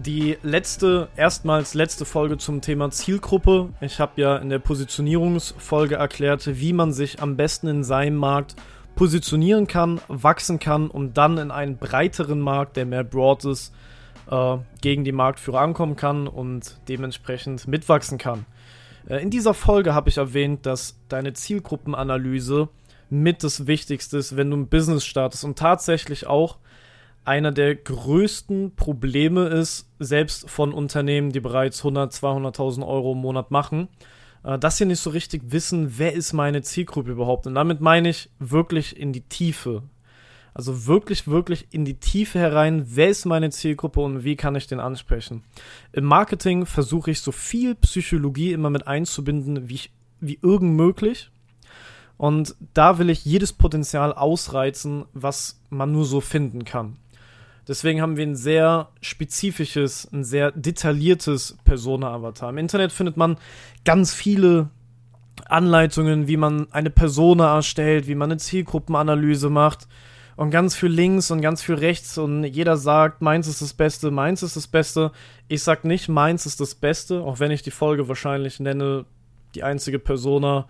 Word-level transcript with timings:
die 0.00 0.38
letzte, 0.42 1.08
erstmals 1.16 1.74
letzte 1.74 2.04
Folge 2.04 2.38
zum 2.38 2.60
Thema 2.60 2.90
Zielgruppe. 2.90 3.70
Ich 3.80 4.00
habe 4.00 4.20
ja 4.20 4.36
in 4.36 4.48
der 4.48 4.58
Positionierungsfolge 4.58 5.96
erklärt, 5.96 6.46
wie 6.46 6.72
man 6.72 6.92
sich 6.92 7.20
am 7.20 7.36
besten 7.36 7.68
in 7.68 7.84
seinem 7.84 8.16
Markt 8.16 8.56
positionieren 8.94 9.66
kann, 9.66 10.00
wachsen 10.08 10.58
kann, 10.58 10.88
um 10.88 11.12
dann 11.12 11.38
in 11.38 11.50
einen 11.50 11.76
breiteren 11.76 12.40
Markt, 12.40 12.76
der 12.76 12.86
mehr 12.86 13.04
broad 13.04 13.44
ist, 13.44 13.74
äh, 14.30 14.56
gegen 14.80 15.04
die 15.04 15.12
Marktführer 15.12 15.60
ankommen 15.60 15.96
kann 15.96 16.26
und 16.26 16.78
dementsprechend 16.88 17.68
mitwachsen 17.68 18.18
kann. 18.18 18.46
Äh, 19.06 19.22
in 19.22 19.30
dieser 19.30 19.54
Folge 19.54 19.94
habe 19.94 20.08
ich 20.08 20.16
erwähnt, 20.16 20.66
dass 20.66 20.98
deine 21.08 21.34
Zielgruppenanalyse 21.34 22.68
mit 23.10 23.44
das 23.44 23.66
Wichtigste 23.66 24.18
ist, 24.18 24.36
wenn 24.36 24.50
du 24.50 24.56
ein 24.56 24.68
Business 24.68 25.04
startest 25.04 25.44
und 25.44 25.58
tatsächlich 25.58 26.26
auch 26.26 26.58
einer 27.24 27.52
der 27.52 27.74
größten 27.74 28.74
Probleme 28.74 29.46
ist, 29.46 29.88
selbst 29.98 30.48
von 30.48 30.72
Unternehmen, 30.72 31.32
die 31.32 31.40
bereits 31.40 31.80
100, 31.80 32.12
200.000 32.12 32.86
Euro 32.86 33.12
im 33.12 33.18
Monat 33.18 33.50
machen, 33.50 33.88
äh, 34.44 34.58
dass 34.58 34.78
sie 34.78 34.86
nicht 34.86 35.00
so 35.00 35.10
richtig 35.10 35.42
wissen, 35.46 35.98
wer 35.98 36.12
ist 36.12 36.32
meine 36.32 36.62
Zielgruppe 36.62 37.10
überhaupt. 37.10 37.46
Und 37.46 37.54
damit 37.54 37.80
meine 37.80 38.08
ich 38.08 38.30
wirklich 38.38 38.96
in 38.96 39.12
die 39.12 39.22
Tiefe. 39.22 39.82
Also 40.52 40.86
wirklich, 40.86 41.28
wirklich 41.28 41.68
in 41.70 41.84
die 41.84 42.00
Tiefe 42.00 42.38
herein, 42.38 42.84
wer 42.88 43.08
ist 43.08 43.24
meine 43.24 43.50
Zielgruppe 43.50 44.00
und 44.00 44.24
wie 44.24 44.34
kann 44.34 44.56
ich 44.56 44.66
den 44.66 44.80
ansprechen. 44.80 45.44
Im 45.92 46.04
Marketing 46.04 46.66
versuche 46.66 47.12
ich 47.12 47.20
so 47.20 47.30
viel 47.30 47.76
Psychologie 47.76 48.52
immer 48.52 48.70
mit 48.70 48.86
einzubinden, 48.86 49.68
wie, 49.68 49.74
ich, 49.74 49.92
wie 50.18 50.40
irgend 50.42 50.74
möglich. 50.74 51.30
Und 52.16 52.56
da 52.74 52.98
will 52.98 53.08
ich 53.10 53.24
jedes 53.24 53.52
Potenzial 53.52 54.12
ausreizen, 54.12 55.06
was 55.14 55.62
man 55.70 55.92
nur 55.92 56.04
so 56.04 56.20
finden 56.20 56.64
kann. 56.64 56.96
Deswegen 57.70 58.02
haben 58.02 58.16
wir 58.16 58.26
ein 58.26 58.34
sehr 58.34 58.88
spezifisches, 59.00 60.08
ein 60.12 60.24
sehr 60.24 60.50
detailliertes 60.50 61.56
Persona-Avatar. 61.64 62.50
Im 62.50 62.58
Internet 62.58 62.90
findet 62.90 63.16
man 63.16 63.36
ganz 63.84 64.12
viele 64.12 64.70
Anleitungen, 65.46 66.26
wie 66.26 66.36
man 66.36 66.66
eine 66.72 66.90
Persona 66.90 67.54
erstellt, 67.54 68.08
wie 68.08 68.16
man 68.16 68.32
eine 68.32 68.38
Zielgruppenanalyse 68.38 69.50
macht 69.50 69.86
und 70.34 70.50
ganz 70.50 70.74
viel 70.74 70.88
links 70.88 71.30
und 71.30 71.42
ganz 71.42 71.62
viel 71.62 71.76
rechts 71.76 72.18
und 72.18 72.42
jeder 72.42 72.76
sagt, 72.76 73.22
meins 73.22 73.46
ist 73.46 73.62
das 73.62 73.72
Beste, 73.72 74.10
meins 74.10 74.42
ist 74.42 74.56
das 74.56 74.66
Beste. 74.66 75.12
Ich 75.46 75.62
sag 75.62 75.84
nicht, 75.84 76.08
meins 76.08 76.46
ist 76.46 76.58
das 76.58 76.74
Beste, 76.74 77.20
auch 77.20 77.38
wenn 77.38 77.52
ich 77.52 77.62
die 77.62 77.70
Folge 77.70 78.08
wahrscheinlich 78.08 78.58
nenne, 78.58 79.04
die 79.54 79.62
einzige 79.62 80.00
Persona, 80.00 80.66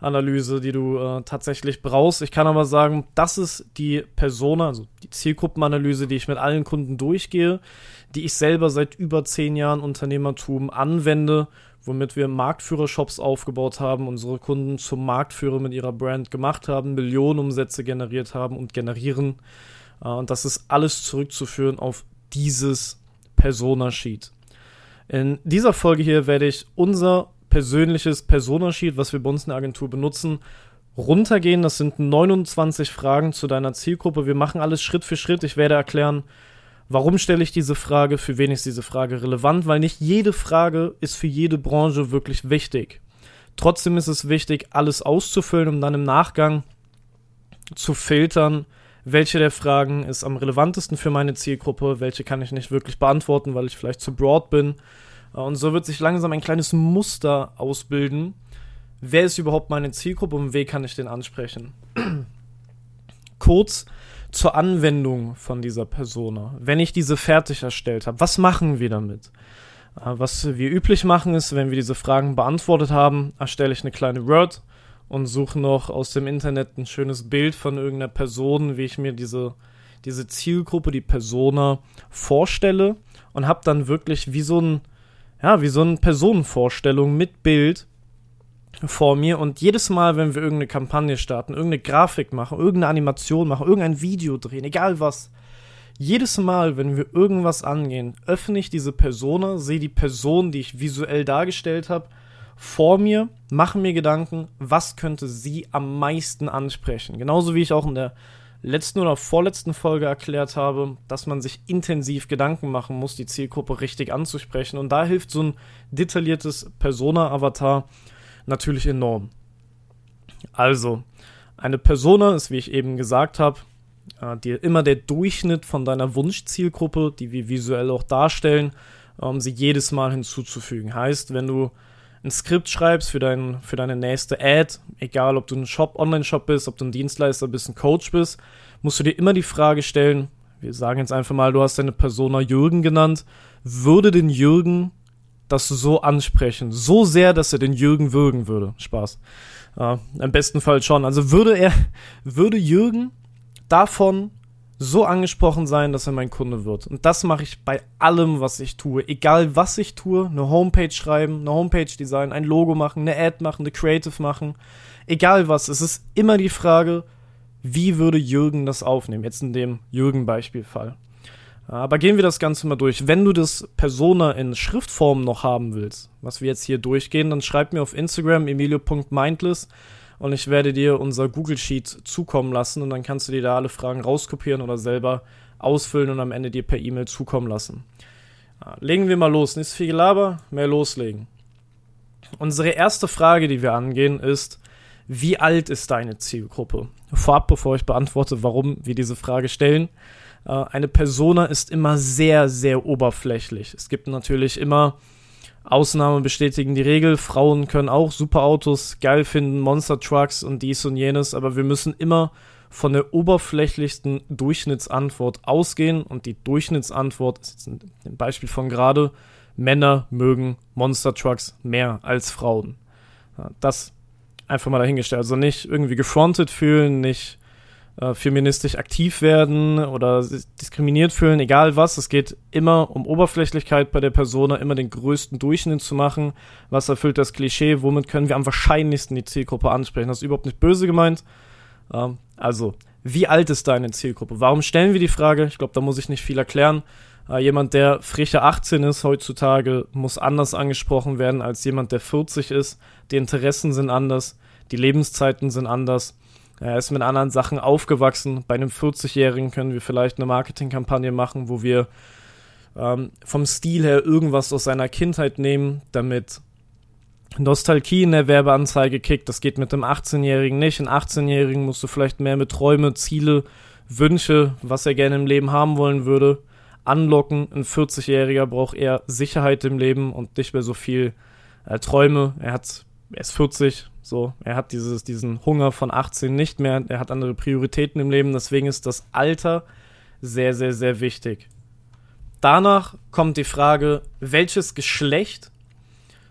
Analyse, 0.00 0.60
die 0.60 0.72
du 0.72 0.98
äh, 0.98 1.22
tatsächlich 1.22 1.82
brauchst. 1.82 2.22
Ich 2.22 2.30
kann 2.30 2.46
aber 2.46 2.64
sagen, 2.64 3.06
das 3.14 3.36
ist 3.36 3.66
die 3.76 4.04
Persona, 4.16 4.68
also 4.68 4.86
die 5.02 5.10
Zielgruppenanalyse, 5.10 6.06
die 6.06 6.16
ich 6.16 6.28
mit 6.28 6.38
allen 6.38 6.64
Kunden 6.64 6.96
durchgehe, 6.96 7.60
die 8.14 8.24
ich 8.24 8.34
selber 8.34 8.70
seit 8.70 8.94
über 8.94 9.24
zehn 9.24 9.56
Jahren 9.56 9.80
Unternehmertum 9.80 10.70
anwende, 10.70 11.48
womit 11.82 12.14
wir 12.14 12.28
Marktführer-Shops 12.28 13.18
aufgebaut 13.18 13.80
haben, 13.80 14.06
unsere 14.06 14.38
Kunden 14.38 14.78
zum 14.78 15.04
Marktführer 15.04 15.58
mit 15.58 15.72
ihrer 15.72 15.92
Brand 15.92 16.30
gemacht 16.30 16.68
haben, 16.68 16.94
Millionen 16.94 17.40
Umsätze 17.40 17.82
generiert 17.82 18.34
haben 18.34 18.56
und 18.56 18.72
generieren. 18.72 19.36
Äh, 20.02 20.08
und 20.08 20.30
das 20.30 20.44
ist 20.44 20.66
alles 20.68 21.02
zurückzuführen 21.02 21.78
auf 21.78 22.04
dieses 22.32 23.00
Persona-Sheet. 23.34 24.32
In 25.08 25.38
dieser 25.42 25.72
Folge 25.72 26.02
hier 26.02 26.26
werde 26.26 26.46
ich 26.46 26.66
unser 26.74 27.30
persönliches 27.48 28.22
Personasheet, 28.22 28.96
was 28.96 29.12
wir 29.12 29.22
bei 29.22 29.30
uns 29.30 29.44
in 29.44 29.50
der 29.50 29.58
Agentur 29.58 29.88
benutzen, 29.88 30.40
runtergehen. 30.96 31.62
Das 31.62 31.78
sind 31.78 31.98
29 31.98 32.90
Fragen 32.90 33.32
zu 33.32 33.46
deiner 33.46 33.72
Zielgruppe. 33.72 34.26
Wir 34.26 34.34
machen 34.34 34.60
alles 34.60 34.82
Schritt 34.82 35.04
für 35.04 35.16
Schritt. 35.16 35.44
Ich 35.44 35.56
werde 35.56 35.74
erklären, 35.74 36.24
warum 36.88 37.18
stelle 37.18 37.42
ich 37.42 37.52
diese 37.52 37.74
Frage, 37.74 38.18
für 38.18 38.38
wen 38.38 38.50
ist 38.50 38.66
diese 38.66 38.82
Frage 38.82 39.22
relevant, 39.22 39.66
weil 39.66 39.80
nicht 39.80 40.00
jede 40.00 40.32
Frage 40.32 40.94
ist 41.00 41.14
für 41.14 41.26
jede 41.26 41.58
Branche 41.58 42.10
wirklich 42.10 42.50
wichtig. 42.50 43.00
Trotzdem 43.56 43.96
ist 43.96 44.08
es 44.08 44.28
wichtig, 44.28 44.66
alles 44.70 45.02
auszufüllen, 45.02 45.68
um 45.68 45.80
dann 45.80 45.94
im 45.94 46.04
Nachgang 46.04 46.62
zu 47.74 47.94
filtern, 47.94 48.66
welche 49.04 49.38
der 49.38 49.50
Fragen 49.50 50.04
ist 50.04 50.22
am 50.22 50.36
relevantesten 50.36 50.96
für 50.96 51.10
meine 51.10 51.34
Zielgruppe, 51.34 52.00
welche 52.00 52.24
kann 52.24 52.42
ich 52.42 52.52
nicht 52.52 52.70
wirklich 52.70 52.98
beantworten, 52.98 53.54
weil 53.54 53.66
ich 53.66 53.76
vielleicht 53.76 54.00
zu 54.00 54.14
broad 54.14 54.50
bin 54.50 54.76
und 55.32 55.56
so 55.56 55.72
wird 55.72 55.84
sich 55.84 56.00
langsam 56.00 56.32
ein 56.32 56.40
kleines 56.40 56.72
Muster 56.72 57.52
ausbilden. 57.56 58.34
Wer 59.00 59.24
ist 59.24 59.38
überhaupt 59.38 59.70
meine 59.70 59.90
Zielgruppe 59.90 60.36
und 60.36 60.52
wen 60.52 60.66
kann 60.66 60.84
ich 60.84 60.94
den 60.94 61.08
ansprechen? 61.08 61.72
Kurz 63.38 63.86
zur 64.30 64.54
Anwendung 64.54 65.34
von 65.36 65.62
dieser 65.62 65.86
Persona. 65.86 66.54
Wenn 66.58 66.80
ich 66.80 66.92
diese 66.92 67.16
fertig 67.16 67.62
erstellt 67.62 68.06
habe, 68.06 68.20
was 68.20 68.38
machen 68.38 68.78
wir 68.78 68.90
damit? 68.90 69.30
Äh, 69.96 70.18
was 70.18 70.56
wir 70.56 70.70
üblich 70.70 71.04
machen 71.04 71.34
ist, 71.34 71.54
wenn 71.54 71.70
wir 71.70 71.76
diese 71.76 71.94
Fragen 71.94 72.36
beantwortet 72.36 72.90
haben, 72.90 73.32
erstelle 73.38 73.72
ich 73.72 73.82
eine 73.82 73.90
kleine 73.90 74.26
Word 74.26 74.62
und 75.08 75.26
suche 75.26 75.58
noch 75.58 75.90
aus 75.90 76.12
dem 76.12 76.26
Internet 76.26 76.76
ein 76.76 76.86
schönes 76.86 77.28
Bild 77.28 77.54
von 77.54 77.78
irgendeiner 77.78 78.12
Person, 78.12 78.76
wie 78.76 78.84
ich 78.84 78.98
mir 78.98 79.12
diese, 79.12 79.54
diese 80.04 80.26
Zielgruppe, 80.26 80.90
die 80.90 81.00
Persona 81.00 81.78
vorstelle 82.10 82.96
und 83.32 83.46
habe 83.46 83.60
dann 83.64 83.88
wirklich 83.88 84.32
wie 84.32 84.42
so 84.42 84.60
ein, 84.60 84.80
ja, 85.42 85.60
wie 85.60 85.68
so 85.68 85.82
eine 85.82 85.96
Personenvorstellung 85.96 87.16
mit 87.16 87.42
Bild 87.42 87.86
vor 88.84 89.16
mir 89.16 89.38
und 89.38 89.60
jedes 89.60 89.90
Mal, 89.90 90.16
wenn 90.16 90.34
wir 90.34 90.42
irgendeine 90.42 90.68
Kampagne 90.68 91.16
starten, 91.16 91.54
irgendeine 91.54 91.80
Grafik 91.80 92.32
machen, 92.32 92.58
irgendeine 92.58 92.88
Animation 92.88 93.48
machen, 93.48 93.66
irgendein 93.66 94.00
Video 94.00 94.36
drehen, 94.36 94.64
egal 94.64 95.00
was, 95.00 95.30
jedes 95.98 96.38
Mal, 96.38 96.76
wenn 96.76 96.96
wir 96.96 97.06
irgendwas 97.12 97.64
angehen, 97.64 98.14
öffne 98.26 98.58
ich 98.58 98.70
diese 98.70 98.92
Persona, 98.92 99.58
sehe 99.58 99.80
die 99.80 99.88
Person, 99.88 100.52
die 100.52 100.60
ich 100.60 100.78
visuell 100.78 101.24
dargestellt 101.24 101.88
habe, 101.88 102.08
vor 102.56 102.98
mir, 102.98 103.28
mache 103.50 103.78
mir 103.78 103.92
Gedanken, 103.92 104.48
was 104.58 104.96
könnte 104.96 105.28
sie 105.28 105.66
am 105.72 105.98
meisten 105.98 106.48
ansprechen. 106.48 107.18
Genauso 107.18 107.54
wie 107.54 107.62
ich 107.62 107.72
auch 107.72 107.86
in 107.86 107.94
der 107.94 108.14
letzten 108.62 108.98
oder 108.98 109.16
vorletzten 109.16 109.74
Folge 109.74 110.06
erklärt 110.06 110.56
habe, 110.56 110.96
dass 111.06 111.26
man 111.26 111.40
sich 111.40 111.60
intensiv 111.66 112.28
Gedanken 112.28 112.70
machen 112.70 112.96
muss, 112.96 113.16
die 113.16 113.26
Zielgruppe 113.26 113.80
richtig 113.80 114.12
anzusprechen. 114.12 114.78
Und 114.78 114.90
da 114.90 115.04
hilft 115.04 115.30
so 115.30 115.42
ein 115.42 115.54
detailliertes 115.90 116.70
Persona-Avatar 116.78 117.88
natürlich 118.46 118.86
enorm. 118.86 119.30
Also, 120.52 121.02
eine 121.56 121.78
Persona 121.78 122.34
ist, 122.34 122.50
wie 122.50 122.58
ich 122.58 122.72
eben 122.72 122.96
gesagt 122.96 123.38
habe, 123.38 123.60
äh, 124.20 124.36
dir 124.36 124.62
immer 124.62 124.82
der 124.82 124.96
Durchschnitt 124.96 125.64
von 125.64 125.84
deiner 125.84 126.14
Wunschzielgruppe, 126.14 127.14
die 127.18 127.30
wir 127.30 127.48
visuell 127.48 127.90
auch 127.90 128.02
darstellen, 128.02 128.72
um 129.16 129.40
sie 129.40 129.50
jedes 129.50 129.92
Mal 129.92 130.12
hinzuzufügen. 130.12 130.94
Heißt, 130.94 131.34
wenn 131.34 131.46
du 131.46 131.70
ein 132.28 132.30
Skript 132.30 132.68
schreibst 132.68 133.10
für, 133.10 133.18
dein, 133.18 133.60
für 133.62 133.76
deine 133.76 133.96
nächste 133.96 134.38
Ad, 134.40 134.74
egal 134.98 135.36
ob 135.36 135.46
du 135.46 135.56
ein 135.56 135.66
Shop, 135.66 135.98
Online-Shop 135.98 136.46
bist, 136.46 136.68
ob 136.68 136.76
du 136.76 136.84
ein 136.84 136.92
Dienstleister 136.92 137.48
bist, 137.48 137.68
ein 137.68 137.74
Coach 137.74 138.12
bist, 138.12 138.38
musst 138.82 139.00
du 139.00 139.04
dir 139.04 139.12
immer 139.12 139.32
die 139.32 139.42
Frage 139.42 139.82
stellen, 139.82 140.28
wir 140.60 140.74
sagen 140.74 141.00
jetzt 141.00 141.12
einfach 141.12 141.34
mal, 141.34 141.52
du 141.52 141.62
hast 141.62 141.78
deine 141.78 141.92
Persona 141.92 142.40
Jürgen 142.40 142.82
genannt, 142.82 143.24
würde 143.64 144.10
den 144.10 144.28
Jürgen 144.28 144.90
das 145.48 145.68
so 145.68 146.02
ansprechen? 146.02 146.72
So 146.72 147.04
sehr, 147.04 147.32
dass 147.32 147.52
er 147.52 147.58
den 147.58 147.72
Jürgen 147.72 148.12
würgen 148.12 148.48
würde. 148.48 148.74
Spaß. 148.76 149.18
Äh, 149.78 149.96
Im 150.20 150.32
besten 150.32 150.60
Fall 150.60 150.82
schon. 150.82 151.04
Also 151.04 151.30
würde 151.30 151.56
er, 151.56 151.72
würde 152.24 152.58
Jürgen 152.58 153.10
davon 153.68 154.30
so 154.78 155.04
angesprochen 155.04 155.66
sein, 155.66 155.92
dass 155.92 156.06
er 156.06 156.12
mein 156.12 156.30
Kunde 156.30 156.64
wird. 156.64 156.86
Und 156.86 157.04
das 157.04 157.24
mache 157.24 157.42
ich 157.42 157.64
bei 157.64 157.82
allem, 157.98 158.40
was 158.40 158.60
ich 158.60 158.76
tue. 158.76 159.06
Egal 159.08 159.56
was 159.56 159.76
ich 159.78 159.96
tue, 159.96 160.26
eine 160.26 160.48
Homepage 160.48 160.90
schreiben, 160.90 161.40
eine 161.40 161.50
Homepage 161.50 161.84
designen, 161.84 162.32
ein 162.32 162.44
Logo 162.44 162.74
machen, 162.74 163.00
eine 163.00 163.16
Ad 163.16 163.42
machen, 163.42 163.62
eine 163.62 163.72
Creative 163.72 164.22
machen. 164.22 164.54
Egal 165.06 165.48
was. 165.48 165.68
Es 165.68 165.80
ist 165.80 166.04
immer 166.14 166.38
die 166.38 166.48
Frage, 166.48 167.04
wie 167.62 167.98
würde 167.98 168.18
Jürgen 168.18 168.66
das 168.66 168.84
aufnehmen? 168.84 169.24
Jetzt 169.24 169.42
in 169.42 169.52
dem 169.52 169.80
Jürgen-Beispielfall. 169.90 170.96
Aber 171.66 171.98
gehen 171.98 172.16
wir 172.16 172.22
das 172.22 172.38
Ganze 172.38 172.66
mal 172.66 172.76
durch. 172.76 173.06
Wenn 173.06 173.24
du 173.24 173.32
das 173.32 173.68
Persona 173.76 174.32
in 174.32 174.54
Schriftform 174.54 175.22
noch 175.22 175.42
haben 175.42 175.74
willst, 175.74 176.08
was 176.22 176.40
wir 176.40 176.48
jetzt 176.48 176.64
hier 176.64 176.78
durchgehen, 176.78 177.30
dann 177.30 177.42
schreib 177.42 177.72
mir 177.72 177.82
auf 177.82 177.94
Instagram 177.94 178.48
emilio.mindless 178.48 179.68
und 180.18 180.32
ich 180.32 180.48
werde 180.48 180.72
dir 180.72 181.00
unser 181.00 181.28
Google 181.28 181.56
Sheet 181.56 181.86
zukommen 182.04 182.52
lassen 182.52 182.82
und 182.82 182.90
dann 182.90 183.02
kannst 183.02 183.28
du 183.28 183.32
dir 183.32 183.42
da 183.42 183.56
alle 183.56 183.68
Fragen 183.68 184.00
rauskopieren 184.00 184.62
oder 184.62 184.78
selber 184.78 185.22
ausfüllen 185.58 186.10
und 186.10 186.20
am 186.20 186.32
Ende 186.32 186.50
dir 186.50 186.62
per 186.62 186.78
E-Mail 186.78 187.06
zukommen 187.06 187.46
lassen. 187.46 187.84
Legen 188.80 189.08
wir 189.08 189.16
mal 189.16 189.30
los. 189.30 189.56
Nicht 189.56 189.70
viel 189.70 189.88
Gelaber, 189.88 190.38
mehr 190.50 190.66
loslegen. 190.66 191.28
Unsere 192.38 192.70
erste 192.70 193.08
Frage, 193.08 193.48
die 193.48 193.62
wir 193.62 193.72
angehen, 193.72 194.20
ist, 194.20 194.60
wie 195.06 195.38
alt 195.38 195.70
ist 195.70 195.90
deine 195.90 196.18
Zielgruppe? 196.18 196.88
Vorab, 197.12 197.46
bevor 197.46 197.76
ich 197.76 197.86
beantworte, 197.86 198.42
warum 198.42 198.76
wir 198.82 198.94
diese 198.94 199.16
Frage 199.16 199.48
stellen, 199.48 199.88
äh, 200.44 200.50
eine 200.50 200.88
Persona 200.88 201.46
ist 201.46 201.70
immer 201.70 201.96
sehr, 201.96 202.48
sehr 202.48 202.84
oberflächlich. 202.84 203.72
Es 203.74 203.88
gibt 203.88 204.08
natürlich 204.08 204.60
immer 204.60 204.98
Ausnahmen 205.70 206.22
bestätigen 206.22 206.74
die 206.74 206.82
Regel. 206.82 207.16
Frauen 207.16 207.68
können 207.68 207.88
auch 207.88 208.12
Superautos 208.12 208.98
geil 209.00 209.24
finden, 209.24 209.60
Monster 209.60 210.00
Trucks 210.00 210.42
und 210.42 210.62
dies 210.62 210.84
und 210.84 210.96
jenes, 210.96 211.34
aber 211.34 211.56
wir 211.56 211.64
müssen 211.64 211.94
immer 211.98 212.32
von 212.70 212.92
der 212.92 213.14
oberflächlichsten 213.14 214.22
Durchschnittsantwort 214.28 215.40
ausgehen 215.44 216.02
und 216.02 216.26
die 216.26 216.36
Durchschnittsantwort 216.42 217.38
ist 217.40 217.66
jetzt 217.66 217.68
ein 217.68 218.16
Beispiel 218.16 218.48
von 218.48 218.68
gerade, 218.68 219.12
Männer 219.56 220.06
mögen 220.10 220.56
Monster 220.74 221.14
Trucks 221.14 221.58
mehr 221.62 221.98
als 222.02 222.30
Frauen. 222.30 222.76
Das 223.60 223.92
einfach 224.48 224.70
mal 224.70 224.78
dahingestellt. 224.78 225.18
Also 225.18 225.36
nicht 225.36 225.66
irgendwie 225.66 225.96
gefrontet 225.96 226.50
fühlen, 226.50 227.00
nicht 227.00 227.38
äh, 228.00 228.14
feministisch 228.14 228.76
aktiv 228.76 229.22
werden 229.22 229.78
oder 229.84 230.24
diskriminiert 230.60 231.12
fühlen, 231.12 231.40
egal 231.40 231.74
was. 231.74 231.98
Es 231.98 232.08
geht 232.08 232.36
immer 232.52 232.90
um 232.90 233.06
Oberflächlichkeit 233.06 233.90
bei 233.90 233.98
der 233.98 234.10
Persona, 234.10 234.56
immer 234.56 234.76
den 234.76 234.88
größten 234.88 235.40
Durchschnitt 235.40 235.80
zu 235.80 235.96
machen. 235.96 236.32
Was 236.70 236.88
erfüllt 236.88 237.18
das 237.18 237.32
Klischee? 237.32 237.82
Womit 237.82 238.06
können 238.06 238.28
wir 238.28 238.36
am 238.36 238.46
wahrscheinlichsten 238.46 239.16
die 239.16 239.24
Zielgruppe 239.24 239.70
ansprechen? 239.70 240.08
Das 240.08 240.18
ist 240.18 240.22
überhaupt 240.22 240.46
nicht 240.46 240.60
böse 240.60 240.86
gemeint. 240.86 241.24
Ähm, 241.92 242.18
also, 242.36 242.74
wie 243.02 243.26
alt 243.26 243.50
ist 243.50 243.66
deine 243.66 243.90
Zielgruppe? 243.90 244.38
Warum 244.38 244.62
stellen 244.62 244.92
wir 244.92 245.00
die 245.00 245.08
Frage? 245.08 245.46
Ich 245.46 245.58
glaube, 245.58 245.74
da 245.74 245.80
muss 245.80 245.98
ich 245.98 246.08
nicht 246.08 246.22
viel 246.22 246.38
erklären. 246.38 246.84
Äh, 247.28 247.42
jemand, 247.42 247.74
der 247.74 248.00
frische 248.00 248.42
18 248.42 248.84
ist 248.84 249.02
heutzutage, 249.02 249.86
muss 249.90 250.18
anders 250.18 250.54
angesprochen 250.54 251.18
werden 251.18 251.42
als 251.42 251.64
jemand, 251.64 251.90
der 251.90 251.98
40 251.98 252.52
ist. 252.52 252.78
Die 253.10 253.16
Interessen 253.16 253.72
sind 253.72 253.90
anders, 253.90 254.38
die 254.70 254.76
Lebenszeiten 254.76 255.50
sind 255.50 255.66
anders. 255.66 256.16
Er 256.60 256.76
ist 256.76 256.90
mit 256.90 257.02
anderen 257.02 257.30
Sachen 257.30 257.58
aufgewachsen. 257.58 258.44
Bei 258.46 258.54
einem 258.54 258.68
40-Jährigen 258.68 259.50
können 259.50 259.72
wir 259.72 259.80
vielleicht 259.80 260.18
eine 260.18 260.26
Marketingkampagne 260.26 261.12
machen, 261.12 261.48
wo 261.48 261.62
wir 261.62 261.86
ähm, 262.76 263.12
vom 263.24 263.46
Stil 263.46 263.84
her 263.84 264.04
irgendwas 264.04 264.52
aus 264.52 264.64
seiner 264.64 264.88
Kindheit 264.88 265.38
nehmen, 265.38 265.82
damit 265.92 266.40
Nostalgie 267.36 268.02
in 268.02 268.12
der 268.12 268.26
Werbeanzeige 268.26 269.00
kickt. 269.00 269.28
Das 269.28 269.40
geht 269.40 269.58
mit 269.58 269.72
dem 269.72 269.84
18-Jährigen 269.84 270.58
nicht. 270.58 270.80
Ein 270.80 270.88
18-Jährigen 270.88 271.64
musst 271.64 271.82
du 271.82 271.86
vielleicht 271.86 272.20
mehr 272.20 272.36
mit 272.36 272.50
Träume, 272.50 272.94
Ziele, 272.94 273.44
Wünsche, 273.88 274.54
was 274.62 274.86
er 274.86 274.94
gerne 274.94 275.16
im 275.16 275.26
Leben 275.26 275.52
haben 275.52 275.76
wollen 275.76 276.04
würde, 276.04 276.42
anlocken. 276.84 277.48
Ein 277.52 277.64
40-Jähriger 277.64 278.46
braucht 278.46 278.76
eher 278.76 279.02
Sicherheit 279.06 279.64
im 279.64 279.78
Leben 279.78 280.12
und 280.12 280.36
nicht 280.36 280.54
mehr 280.54 280.62
so 280.62 280.74
viel 280.74 281.12
äh, 281.66 281.78
Träume. 281.78 282.34
Er 282.40 282.52
hat, 282.52 282.84
er 283.12 283.20
ist 283.20 283.32
40, 283.32 283.90
so, 284.08 284.32
er 284.42 284.56
hat 284.56 284.72
dieses, 284.72 285.04
diesen 285.04 285.44
Hunger 285.44 285.72
von 285.72 285.92
18 285.92 286.34
nicht 286.34 286.60
mehr. 286.60 286.82
Er 286.88 287.00
hat 287.00 287.10
andere 287.10 287.34
Prioritäten 287.34 288.00
im 288.00 288.10
Leben. 288.10 288.32
Deswegen 288.32 288.66
ist 288.66 288.86
das 288.86 289.06
Alter 289.12 289.64
sehr, 290.20 290.54
sehr, 290.54 290.72
sehr 290.72 291.00
wichtig. 291.00 291.48
Danach 292.40 292.94
kommt 293.10 293.36
die 293.36 293.44
Frage, 293.44 294.02
welches 294.20 294.74
Geschlecht 294.74 295.50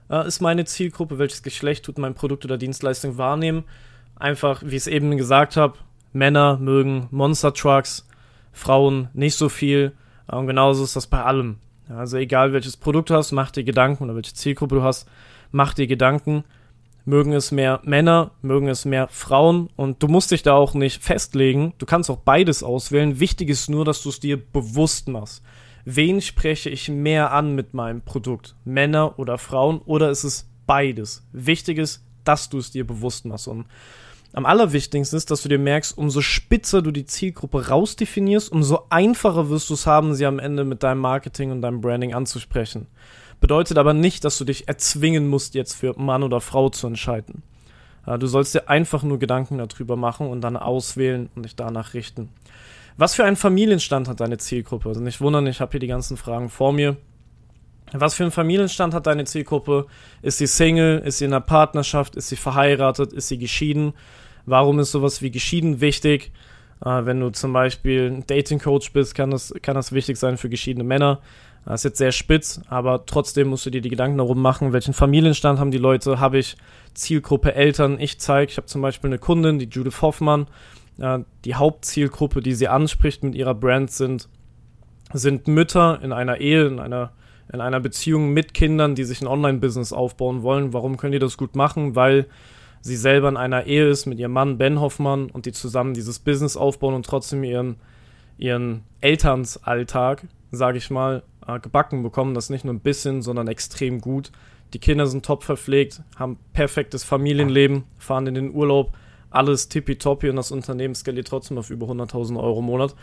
äh, 0.10 0.26
ist 0.28 0.42
meine 0.42 0.66
Zielgruppe, 0.66 1.20
welches 1.20 1.44
Geschlecht 1.44 1.86
tut 1.86 1.98
mein 1.98 2.16
Produkt 2.16 2.46
oder 2.46 2.58
Dienstleistung 2.58 3.18
wahrnehmen. 3.18 3.66
Einfach, 4.16 4.64
wie 4.64 4.76
ich 4.76 4.84
es 4.84 4.88
eben 4.88 5.16
gesagt 5.18 5.58
habe, 5.58 5.78
Männer 6.14 6.58
mögen 6.58 7.08
Monster 7.12 7.54
Trucks, 7.54 8.08
Frauen 8.54 9.10
nicht 9.14 9.36
so 9.36 9.50
viel. 9.50 9.94
Äh, 10.28 10.36
und 10.36 10.48
genauso 10.48 10.84
ist 10.84 10.96
das 10.96 11.08
bei 11.08 11.24
allem. 11.24 11.58
Also 11.90 12.18
egal 12.18 12.52
welches 12.54 12.76
Produkt 12.76 13.10
du 13.10 13.16
hast, 13.16 13.32
mach 13.32 13.52
dir 13.52 13.64
Gedanken 13.64 14.04
oder 14.04 14.16
welche 14.16 14.34
Zielgruppe 14.34 14.76
du 14.76 14.84
hast, 14.84 15.08
mach 15.52 15.74
dir 15.74 15.88
Gedanken. 15.88 16.44
Mögen 17.08 17.34
es 17.34 17.52
mehr 17.52 17.80
Männer, 17.84 18.32
mögen 18.44 18.68
es 18.68 18.86
mehr 18.86 19.08
Frauen 19.08 19.70
und 19.76 20.04
du 20.04 20.08
musst 20.08 20.30
dich 20.30 20.44
da 20.44 20.54
auch 20.54 20.76
nicht 20.76 21.02
festlegen. 21.02 21.74
Du 21.80 21.86
kannst 21.88 22.12
auch 22.12 22.18
beides 22.18 22.62
auswählen. 22.62 23.20
Wichtig 23.20 23.50
ist 23.50 23.70
nur, 23.70 23.86
dass 23.86 24.04
du 24.04 24.10
es 24.10 24.20
dir 24.20 24.38
bewusst 24.38 25.08
machst 25.08 25.42
wen 25.90 26.22
spreche 26.22 26.70
ich 26.70 26.90
mehr 26.90 27.32
an 27.32 27.56
mit 27.56 27.74
meinem 27.74 28.02
Produkt? 28.02 28.56
Männer 28.66 29.18
oder 29.18 29.38
Frauen? 29.38 29.80
Oder 29.86 30.12
ist 30.12 30.26
es 30.26 30.50
beides? 30.66 31.26
Wichtig 31.32 31.78
ist, 31.78 32.04
dass 32.26 32.50
du 32.50 32.58
es 32.58 32.72
dir 32.72 32.86
bewusst 32.86 33.24
machst. 33.24 33.48
Und 33.48 33.66
am 34.34 34.46
allerwichtigsten 34.46 35.16
ist, 35.16 35.32
dass 35.32 35.44
du 35.44 35.50
dir 35.50 35.58
merkst, 35.58 35.98
umso 35.98 36.20
spitzer 36.20 36.82
du 36.82 36.92
die 36.92 37.06
Zielgruppe 37.06 37.70
rausdefinierst, 37.70 38.52
umso 38.52 38.82
einfacher 38.90 39.50
wirst 39.50 39.70
du 39.70 39.76
es 39.76 39.88
haben, 39.88 40.14
sie 40.14 40.26
am 40.26 40.40
Ende 40.40 40.66
mit 40.66 40.84
deinem 40.84 41.00
Marketing 41.00 41.52
und 41.52 41.62
deinem 41.62 41.80
Branding 41.80 42.14
anzusprechen. 42.14 42.88
Bedeutet 43.40 43.78
aber 43.78 43.94
nicht, 43.94 44.24
dass 44.24 44.38
du 44.38 44.46
dich 44.46 44.68
erzwingen 44.68 45.28
musst, 45.28 45.54
jetzt 45.56 45.74
für 45.74 45.98
Mann 46.00 46.24
oder 46.24 46.42
Frau 46.42 46.70
zu 46.70 46.88
entscheiden. 46.88 47.44
Du 48.20 48.26
sollst 48.26 48.56
dir 48.56 48.70
einfach 48.70 49.04
nur 49.04 49.20
Gedanken 49.20 49.58
darüber 49.58 49.98
machen 49.98 50.28
und 50.28 50.42
dann 50.42 50.56
auswählen 50.56 51.30
und 51.36 51.44
dich 51.44 51.56
danach 51.56 51.94
richten. 51.94 52.30
Was 52.96 53.14
für 53.14 53.26
einen 53.26 53.36
Familienstand 53.36 54.08
hat 54.08 54.22
deine 54.22 54.38
Zielgruppe? 54.38 54.90
Also 54.90 55.02
nicht 55.02 55.22
wundern, 55.22 55.46
ich 55.46 55.62
habe 55.62 55.72
hier 55.72 55.80
die 55.80 55.88
ganzen 55.88 56.18
Fragen 56.18 56.50
vor 56.50 56.74
mir. 56.74 56.98
Was 57.94 58.16
für 58.16 58.24
einen 58.24 58.32
Familienstand 58.32 58.94
hat 58.94 59.08
deine 59.08 59.26
Zielgruppe? 59.26 59.86
Ist 60.22 60.40
sie 60.40 60.48
Single? 60.48 61.00
Ist 61.06 61.20
sie 61.20 61.26
in 61.26 61.34
einer 61.34 61.42
Partnerschaft? 61.42 62.16
Ist 62.16 62.30
sie 62.30 62.36
verheiratet? 62.36 63.14
Ist 63.14 63.28
sie 63.28 63.38
geschieden? 63.38 63.94
Warum 64.46 64.80
ist 64.80 64.92
sowas 64.92 65.22
wie 65.22 65.30
geschieden 65.30 65.80
wichtig? 65.80 66.32
Äh, 66.84 67.06
wenn 67.06 67.20
du 67.20 67.30
zum 67.30 67.54
Beispiel 67.54 68.12
ein 68.12 68.28
Dating-Coach 68.28 68.94
bist, 68.94 69.16
kann 69.16 69.32
das, 69.32 69.54
kann 69.62 69.76
das 69.76 69.92
wichtig 69.92 70.18
sein 70.18 70.38
für 70.38 70.50
geschiedene 70.50 70.84
Männer. 70.84 71.20
Das 71.68 71.82
ist 71.82 71.84
jetzt 71.84 71.98
sehr 71.98 72.14
spitz, 72.14 72.62
aber 72.70 73.06
trotzdem 73.06 73.50
musst 73.50 73.66
du 73.66 73.70
dir 73.70 73.82
die 73.82 73.90
Gedanken 73.90 74.20
darum 74.20 74.42
machen, 74.42 74.72
welchen 74.72 74.94
Familienstand 74.94 75.60
haben 75.60 75.72
die 75.72 75.78
Leute? 75.78 76.18
Habe 76.18 76.38
ich 76.38 76.56
Zielgruppe 76.94 77.56
Eltern? 77.56 78.00
Ich 78.00 78.22
zeige, 78.22 78.50
ich 78.50 78.56
habe 78.56 78.68
zum 78.68 78.82
Beispiel 78.82 79.10
eine 79.10 79.20
Kundin, 79.20 79.60
die 79.60 79.68
Judith 79.68 80.02
Hoffmann, 80.02 80.48
äh, 80.98 81.20
die 81.44 81.56
Hauptzielgruppe, 81.56 82.42
die 82.42 82.54
sie 82.54 82.70
anspricht 82.70 83.22
mit 83.22 83.36
ihrer 83.36 83.54
Brand, 83.54 83.92
sind, 83.92 84.30
sind 85.12 85.50
Mütter 85.50 86.00
in 86.02 86.14
einer 86.14 86.38
Ehe, 86.38 86.68
in 86.68 86.80
einer, 86.80 87.12
in 87.52 87.60
einer 87.60 87.82
Beziehung 87.82 88.32
mit 88.32 88.54
Kindern, 88.54 88.96
die 88.96 89.04
sich 89.04 89.22
ein 89.22 89.28
Online-Business 89.28 89.92
aufbauen 89.92 90.44
wollen. 90.44 90.72
Warum 90.72 90.96
können 90.96 91.12
die 91.12 91.20
das 91.20 91.36
gut 91.36 91.58
machen? 91.58 91.98
Weil 91.98 92.28
sie 92.80 92.96
selber 92.96 93.28
in 93.28 93.36
einer 93.36 93.66
Ehe 93.66 93.90
ist 93.90 94.06
mit 94.06 94.20
ihrem 94.20 94.32
Mann 94.32 94.58
Ben 94.58 94.80
Hoffmann 94.80 95.30
und 95.30 95.46
die 95.46 95.52
zusammen 95.52 95.94
dieses 95.94 96.20
Business 96.20 96.56
aufbauen 96.56 96.94
und 96.94 97.06
trotzdem 97.06 97.44
ihren, 97.44 97.76
ihren 98.38 98.84
Elternsalltag, 99.02 100.28
sage 100.52 100.78
ich 100.78 100.90
mal, 100.90 101.24
äh, 101.48 101.60
gebacken 101.60 102.04
bekommen. 102.04 102.34
Das 102.34 102.50
nicht 102.50 102.66
nur 102.66 102.74
ein 102.74 102.80
bisschen, 102.80 103.22
sondern 103.22 103.48
extrem 103.48 104.02
gut. 104.02 104.32
Die 104.74 104.80
Kinder 104.80 105.08
sind 105.08 105.26
top 105.26 105.44
verpflegt, 105.44 106.02
haben 106.18 106.38
perfektes 106.54 107.04
Familienleben, 107.04 107.86
fahren 107.98 108.28
in 108.28 108.36
den 108.36 108.54
Urlaub, 108.54 108.94
alles 109.30 109.70
tippitoppi 109.70 110.30
und 110.30 110.36
das 110.36 110.52
Unternehmen 110.52 110.94
skaliert 110.94 111.28
trotzdem 111.28 111.58
auf 111.58 111.70
über 111.70 111.88
100.000 111.88 112.38
Euro 112.38 112.60
im 112.60 112.66
Monat. 112.66 112.96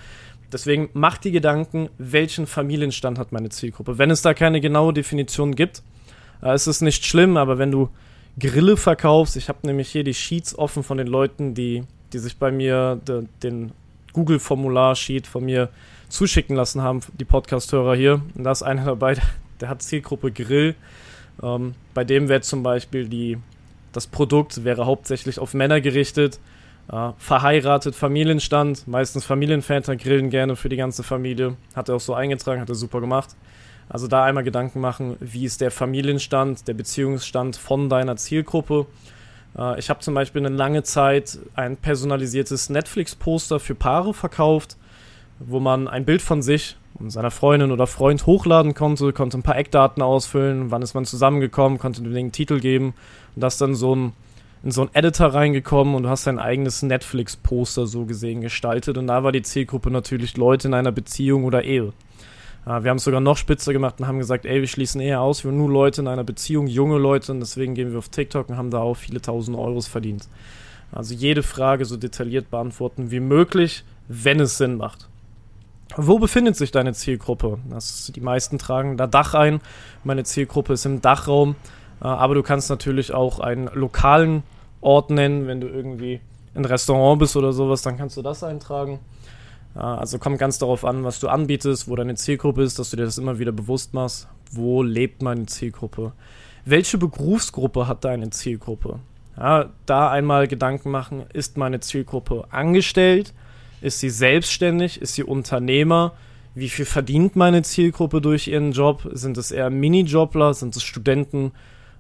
Deswegen 0.52 0.90
mach 0.92 1.16
die 1.16 1.32
Gedanken, 1.32 1.88
welchen 1.96 2.46
Familienstand 2.46 3.18
hat 3.18 3.32
meine 3.32 3.48
Zielgruppe. 3.48 3.98
Wenn 3.98 4.10
es 4.10 4.22
da 4.22 4.34
keine 4.34 4.60
genaue 4.60 4.92
Definition 4.92 5.54
gibt, 5.54 5.82
äh, 6.42 6.54
ist 6.54 6.66
es 6.66 6.80
nicht 6.80 7.06
schlimm, 7.06 7.36
aber 7.36 7.58
wenn 7.58 7.70
du 7.70 7.88
Grille 8.38 8.76
verkaufst, 8.76 9.36
ich 9.36 9.48
habe 9.48 9.66
nämlich 9.66 9.88
hier 9.88 10.04
die 10.04 10.14
Sheets 10.14 10.58
offen 10.58 10.82
von 10.82 10.98
den 10.98 11.06
Leuten, 11.06 11.54
die, 11.54 11.84
die 12.12 12.18
sich 12.18 12.36
bei 12.36 12.50
mir 12.50 13.00
de, 13.06 13.24
den 13.42 13.72
Google-Formular-Sheet 14.12 15.26
von 15.26 15.44
mir 15.44 15.70
zuschicken 16.08 16.56
lassen 16.56 16.82
haben, 16.82 17.00
die 17.18 17.25
Podcast-Hörer 17.25 17.94
hier. 17.94 18.23
Und 18.34 18.44
da 18.44 18.52
ist 18.52 18.62
einer 18.62 18.84
dabei, 18.84 19.16
der 19.61 19.68
hat 19.68 19.82
Zielgruppe 19.82 20.32
Grill. 20.32 20.75
Ähm, 21.42 21.75
bei 21.94 22.04
dem 22.04 22.28
wäre 22.28 22.42
zum 22.42 22.62
Beispiel 22.62 23.08
die 23.08 23.38
das 23.94 24.08
Produkt 24.08 24.64
wäre 24.64 24.87
hauptsächlich 24.87 25.38
auf 25.38 25.54
Männer 25.54 25.80
gerichtet. 25.80 26.40
Äh, 26.92 27.11
verheiratet, 27.16 27.94
Familienstand, 27.94 28.87
meistens 28.87 29.25
Familienväter 29.25 29.96
grillen 29.96 30.30
gerne 30.30 30.56
für 30.56 30.68
die 30.68 30.76
ganze 30.76 31.02
Familie. 31.02 31.56
Hat 31.75 31.88
er 31.88 31.94
auch 31.94 32.00
so 32.00 32.12
eingetragen, 32.12 32.61
hat 32.61 32.68
er 32.68 32.75
super 32.75 33.00
gemacht. 33.00 33.30
Also 33.88 34.08
da 34.08 34.25
einmal 34.25 34.44
Gedanken 34.44 34.80
machen, 34.80 35.16
wie 35.20 35.44
ist 35.44 35.61
der 35.61 35.70
Familienstand, 35.70 36.66
der 36.66 36.75
Beziehungsstand 36.75 37.56
von 37.56 37.88
deiner 37.88 38.16
Zielgruppe. 38.16 38.87
Äh, 39.56 39.78
ich 39.78 39.88
habe 39.88 40.00
zum 40.00 40.14
Beispiel 40.14 40.44
eine 40.44 40.54
lange 40.54 40.82
Zeit 40.82 41.38
ein 41.54 41.76
personalisiertes 41.76 42.70
Netflix-Poster 42.70 43.61
für 43.61 43.75
Paare 43.75 44.12
verkauft, 44.12 44.76
wo 45.46 45.60
man 45.60 45.88
ein 45.88 46.04
Bild 46.04 46.22
von 46.22 46.42
sich 46.42 46.76
und 46.94 47.10
seiner 47.10 47.30
Freundin 47.30 47.72
oder 47.72 47.86
Freund 47.86 48.26
hochladen 48.26 48.74
konnte, 48.74 49.12
konnte 49.12 49.38
ein 49.38 49.42
paar 49.42 49.56
Eckdaten 49.56 50.02
ausfüllen, 50.02 50.70
wann 50.70 50.82
ist 50.82 50.94
man 50.94 51.04
zusammengekommen, 51.04 51.78
konnte 51.78 52.02
den 52.02 52.32
Titel 52.32 52.60
geben 52.60 52.94
und 53.34 53.42
das 53.42 53.58
dann 53.58 53.74
so 53.74 53.94
ein 53.94 54.12
in 54.64 54.70
so 54.70 54.80
einen 54.80 54.94
Editor 54.94 55.34
reingekommen 55.34 55.94
und 55.94 56.04
du 56.04 56.08
hast 56.08 56.26
dein 56.26 56.38
eigenes 56.38 56.82
Netflix-Poster 56.82 57.86
so 57.86 58.06
gesehen 58.06 58.40
gestaltet. 58.40 58.96
Und 58.96 59.08
da 59.08 59.22
war 59.22 59.30
die 59.30 59.42
Zielgruppe 59.42 59.90
natürlich 59.90 60.38
Leute 60.38 60.68
in 60.68 60.74
einer 60.74 60.90
Beziehung 60.90 61.44
oder 61.44 61.64
Ehe. 61.64 61.92
Äh, 62.64 62.82
wir 62.82 62.90
haben 62.90 62.96
es 62.96 63.04
sogar 63.04 63.20
noch 63.20 63.36
spitzer 63.36 63.74
gemacht 63.74 63.96
und 64.00 64.06
haben 64.06 64.18
gesagt, 64.18 64.46
ey, 64.46 64.60
wir 64.60 64.66
schließen 64.66 65.02
eher 65.02 65.20
aus, 65.20 65.44
wir 65.44 65.52
nur 65.52 65.68
Leute 65.68 66.00
in 66.00 66.08
einer 66.08 66.24
Beziehung, 66.24 66.66
junge 66.66 66.96
Leute 66.96 67.30
und 67.32 67.40
deswegen 67.40 67.74
gehen 67.74 67.92
wir 67.92 67.98
auf 67.98 68.08
TikTok 68.08 68.48
und 68.48 68.56
haben 68.56 68.70
da 68.70 68.78
auch 68.78 68.94
viele 68.94 69.20
tausend 69.20 69.56
Euros 69.58 69.86
verdient. 69.86 70.28
Also 70.90 71.14
jede 71.14 71.42
Frage 71.42 71.84
so 71.84 71.98
detailliert 71.98 72.50
beantworten 72.50 73.10
wie 73.10 73.20
möglich, 73.20 73.84
wenn 74.08 74.40
es 74.40 74.56
Sinn 74.56 74.78
macht. 74.78 75.08
Wo 75.96 76.18
befindet 76.18 76.56
sich 76.56 76.70
deine 76.70 76.92
Zielgruppe? 76.92 77.58
Das, 77.70 78.10
die 78.14 78.20
meisten 78.20 78.58
tragen 78.58 78.96
da 78.96 79.06
Dach 79.06 79.34
ein. 79.34 79.60
Meine 80.02 80.24
Zielgruppe 80.24 80.72
ist 80.72 80.84
im 80.86 81.00
Dachraum. 81.00 81.56
Äh, 82.00 82.06
aber 82.06 82.34
du 82.34 82.42
kannst 82.42 82.70
natürlich 82.70 83.12
auch 83.12 83.40
einen 83.40 83.68
lokalen 83.72 84.42
Ort 84.80 85.10
nennen, 85.10 85.46
wenn 85.46 85.60
du 85.60 85.68
irgendwie 85.68 86.20
ein 86.54 86.64
Restaurant 86.64 87.18
bist 87.18 87.36
oder 87.36 87.52
sowas, 87.52 87.82
dann 87.82 87.96
kannst 87.96 88.16
du 88.16 88.22
das 88.22 88.44
eintragen. 88.44 89.00
Also 89.74 90.18
kommt 90.18 90.38
ganz 90.38 90.58
darauf 90.58 90.84
an, 90.84 91.02
was 91.02 91.18
du 91.18 91.28
anbietest, 91.28 91.88
wo 91.88 91.96
deine 91.96 92.14
Zielgruppe 92.14 92.62
ist, 92.62 92.78
dass 92.78 92.90
du 92.90 92.96
dir 92.96 93.04
das 93.04 93.18
immer 93.18 93.40
wieder 93.40 93.50
bewusst 93.50 93.92
machst. 93.92 94.28
Wo 94.52 94.84
lebt 94.84 95.20
meine 95.20 95.46
Zielgruppe? 95.46 96.12
Welche 96.64 96.96
Berufsgruppe 96.96 97.88
hat 97.88 98.04
deine 98.04 98.30
Zielgruppe? 98.30 99.00
Ja, 99.36 99.70
da 99.86 100.10
einmal 100.10 100.46
Gedanken 100.46 100.92
machen, 100.92 101.24
ist 101.32 101.56
meine 101.56 101.80
Zielgruppe 101.80 102.44
angestellt? 102.50 103.34
Ist 103.84 104.00
sie 104.00 104.08
selbstständig? 104.08 105.02
Ist 105.02 105.14
sie 105.14 105.24
Unternehmer? 105.24 106.14
Wie 106.54 106.70
viel 106.70 106.86
verdient 106.86 107.36
meine 107.36 107.60
Zielgruppe 107.60 108.22
durch 108.22 108.48
ihren 108.48 108.72
Job? 108.72 109.06
Sind 109.12 109.36
es 109.36 109.50
eher 109.50 109.68
Minijobler? 109.68 110.54
Sind 110.54 110.74
es 110.74 110.82
Studenten 110.82 111.52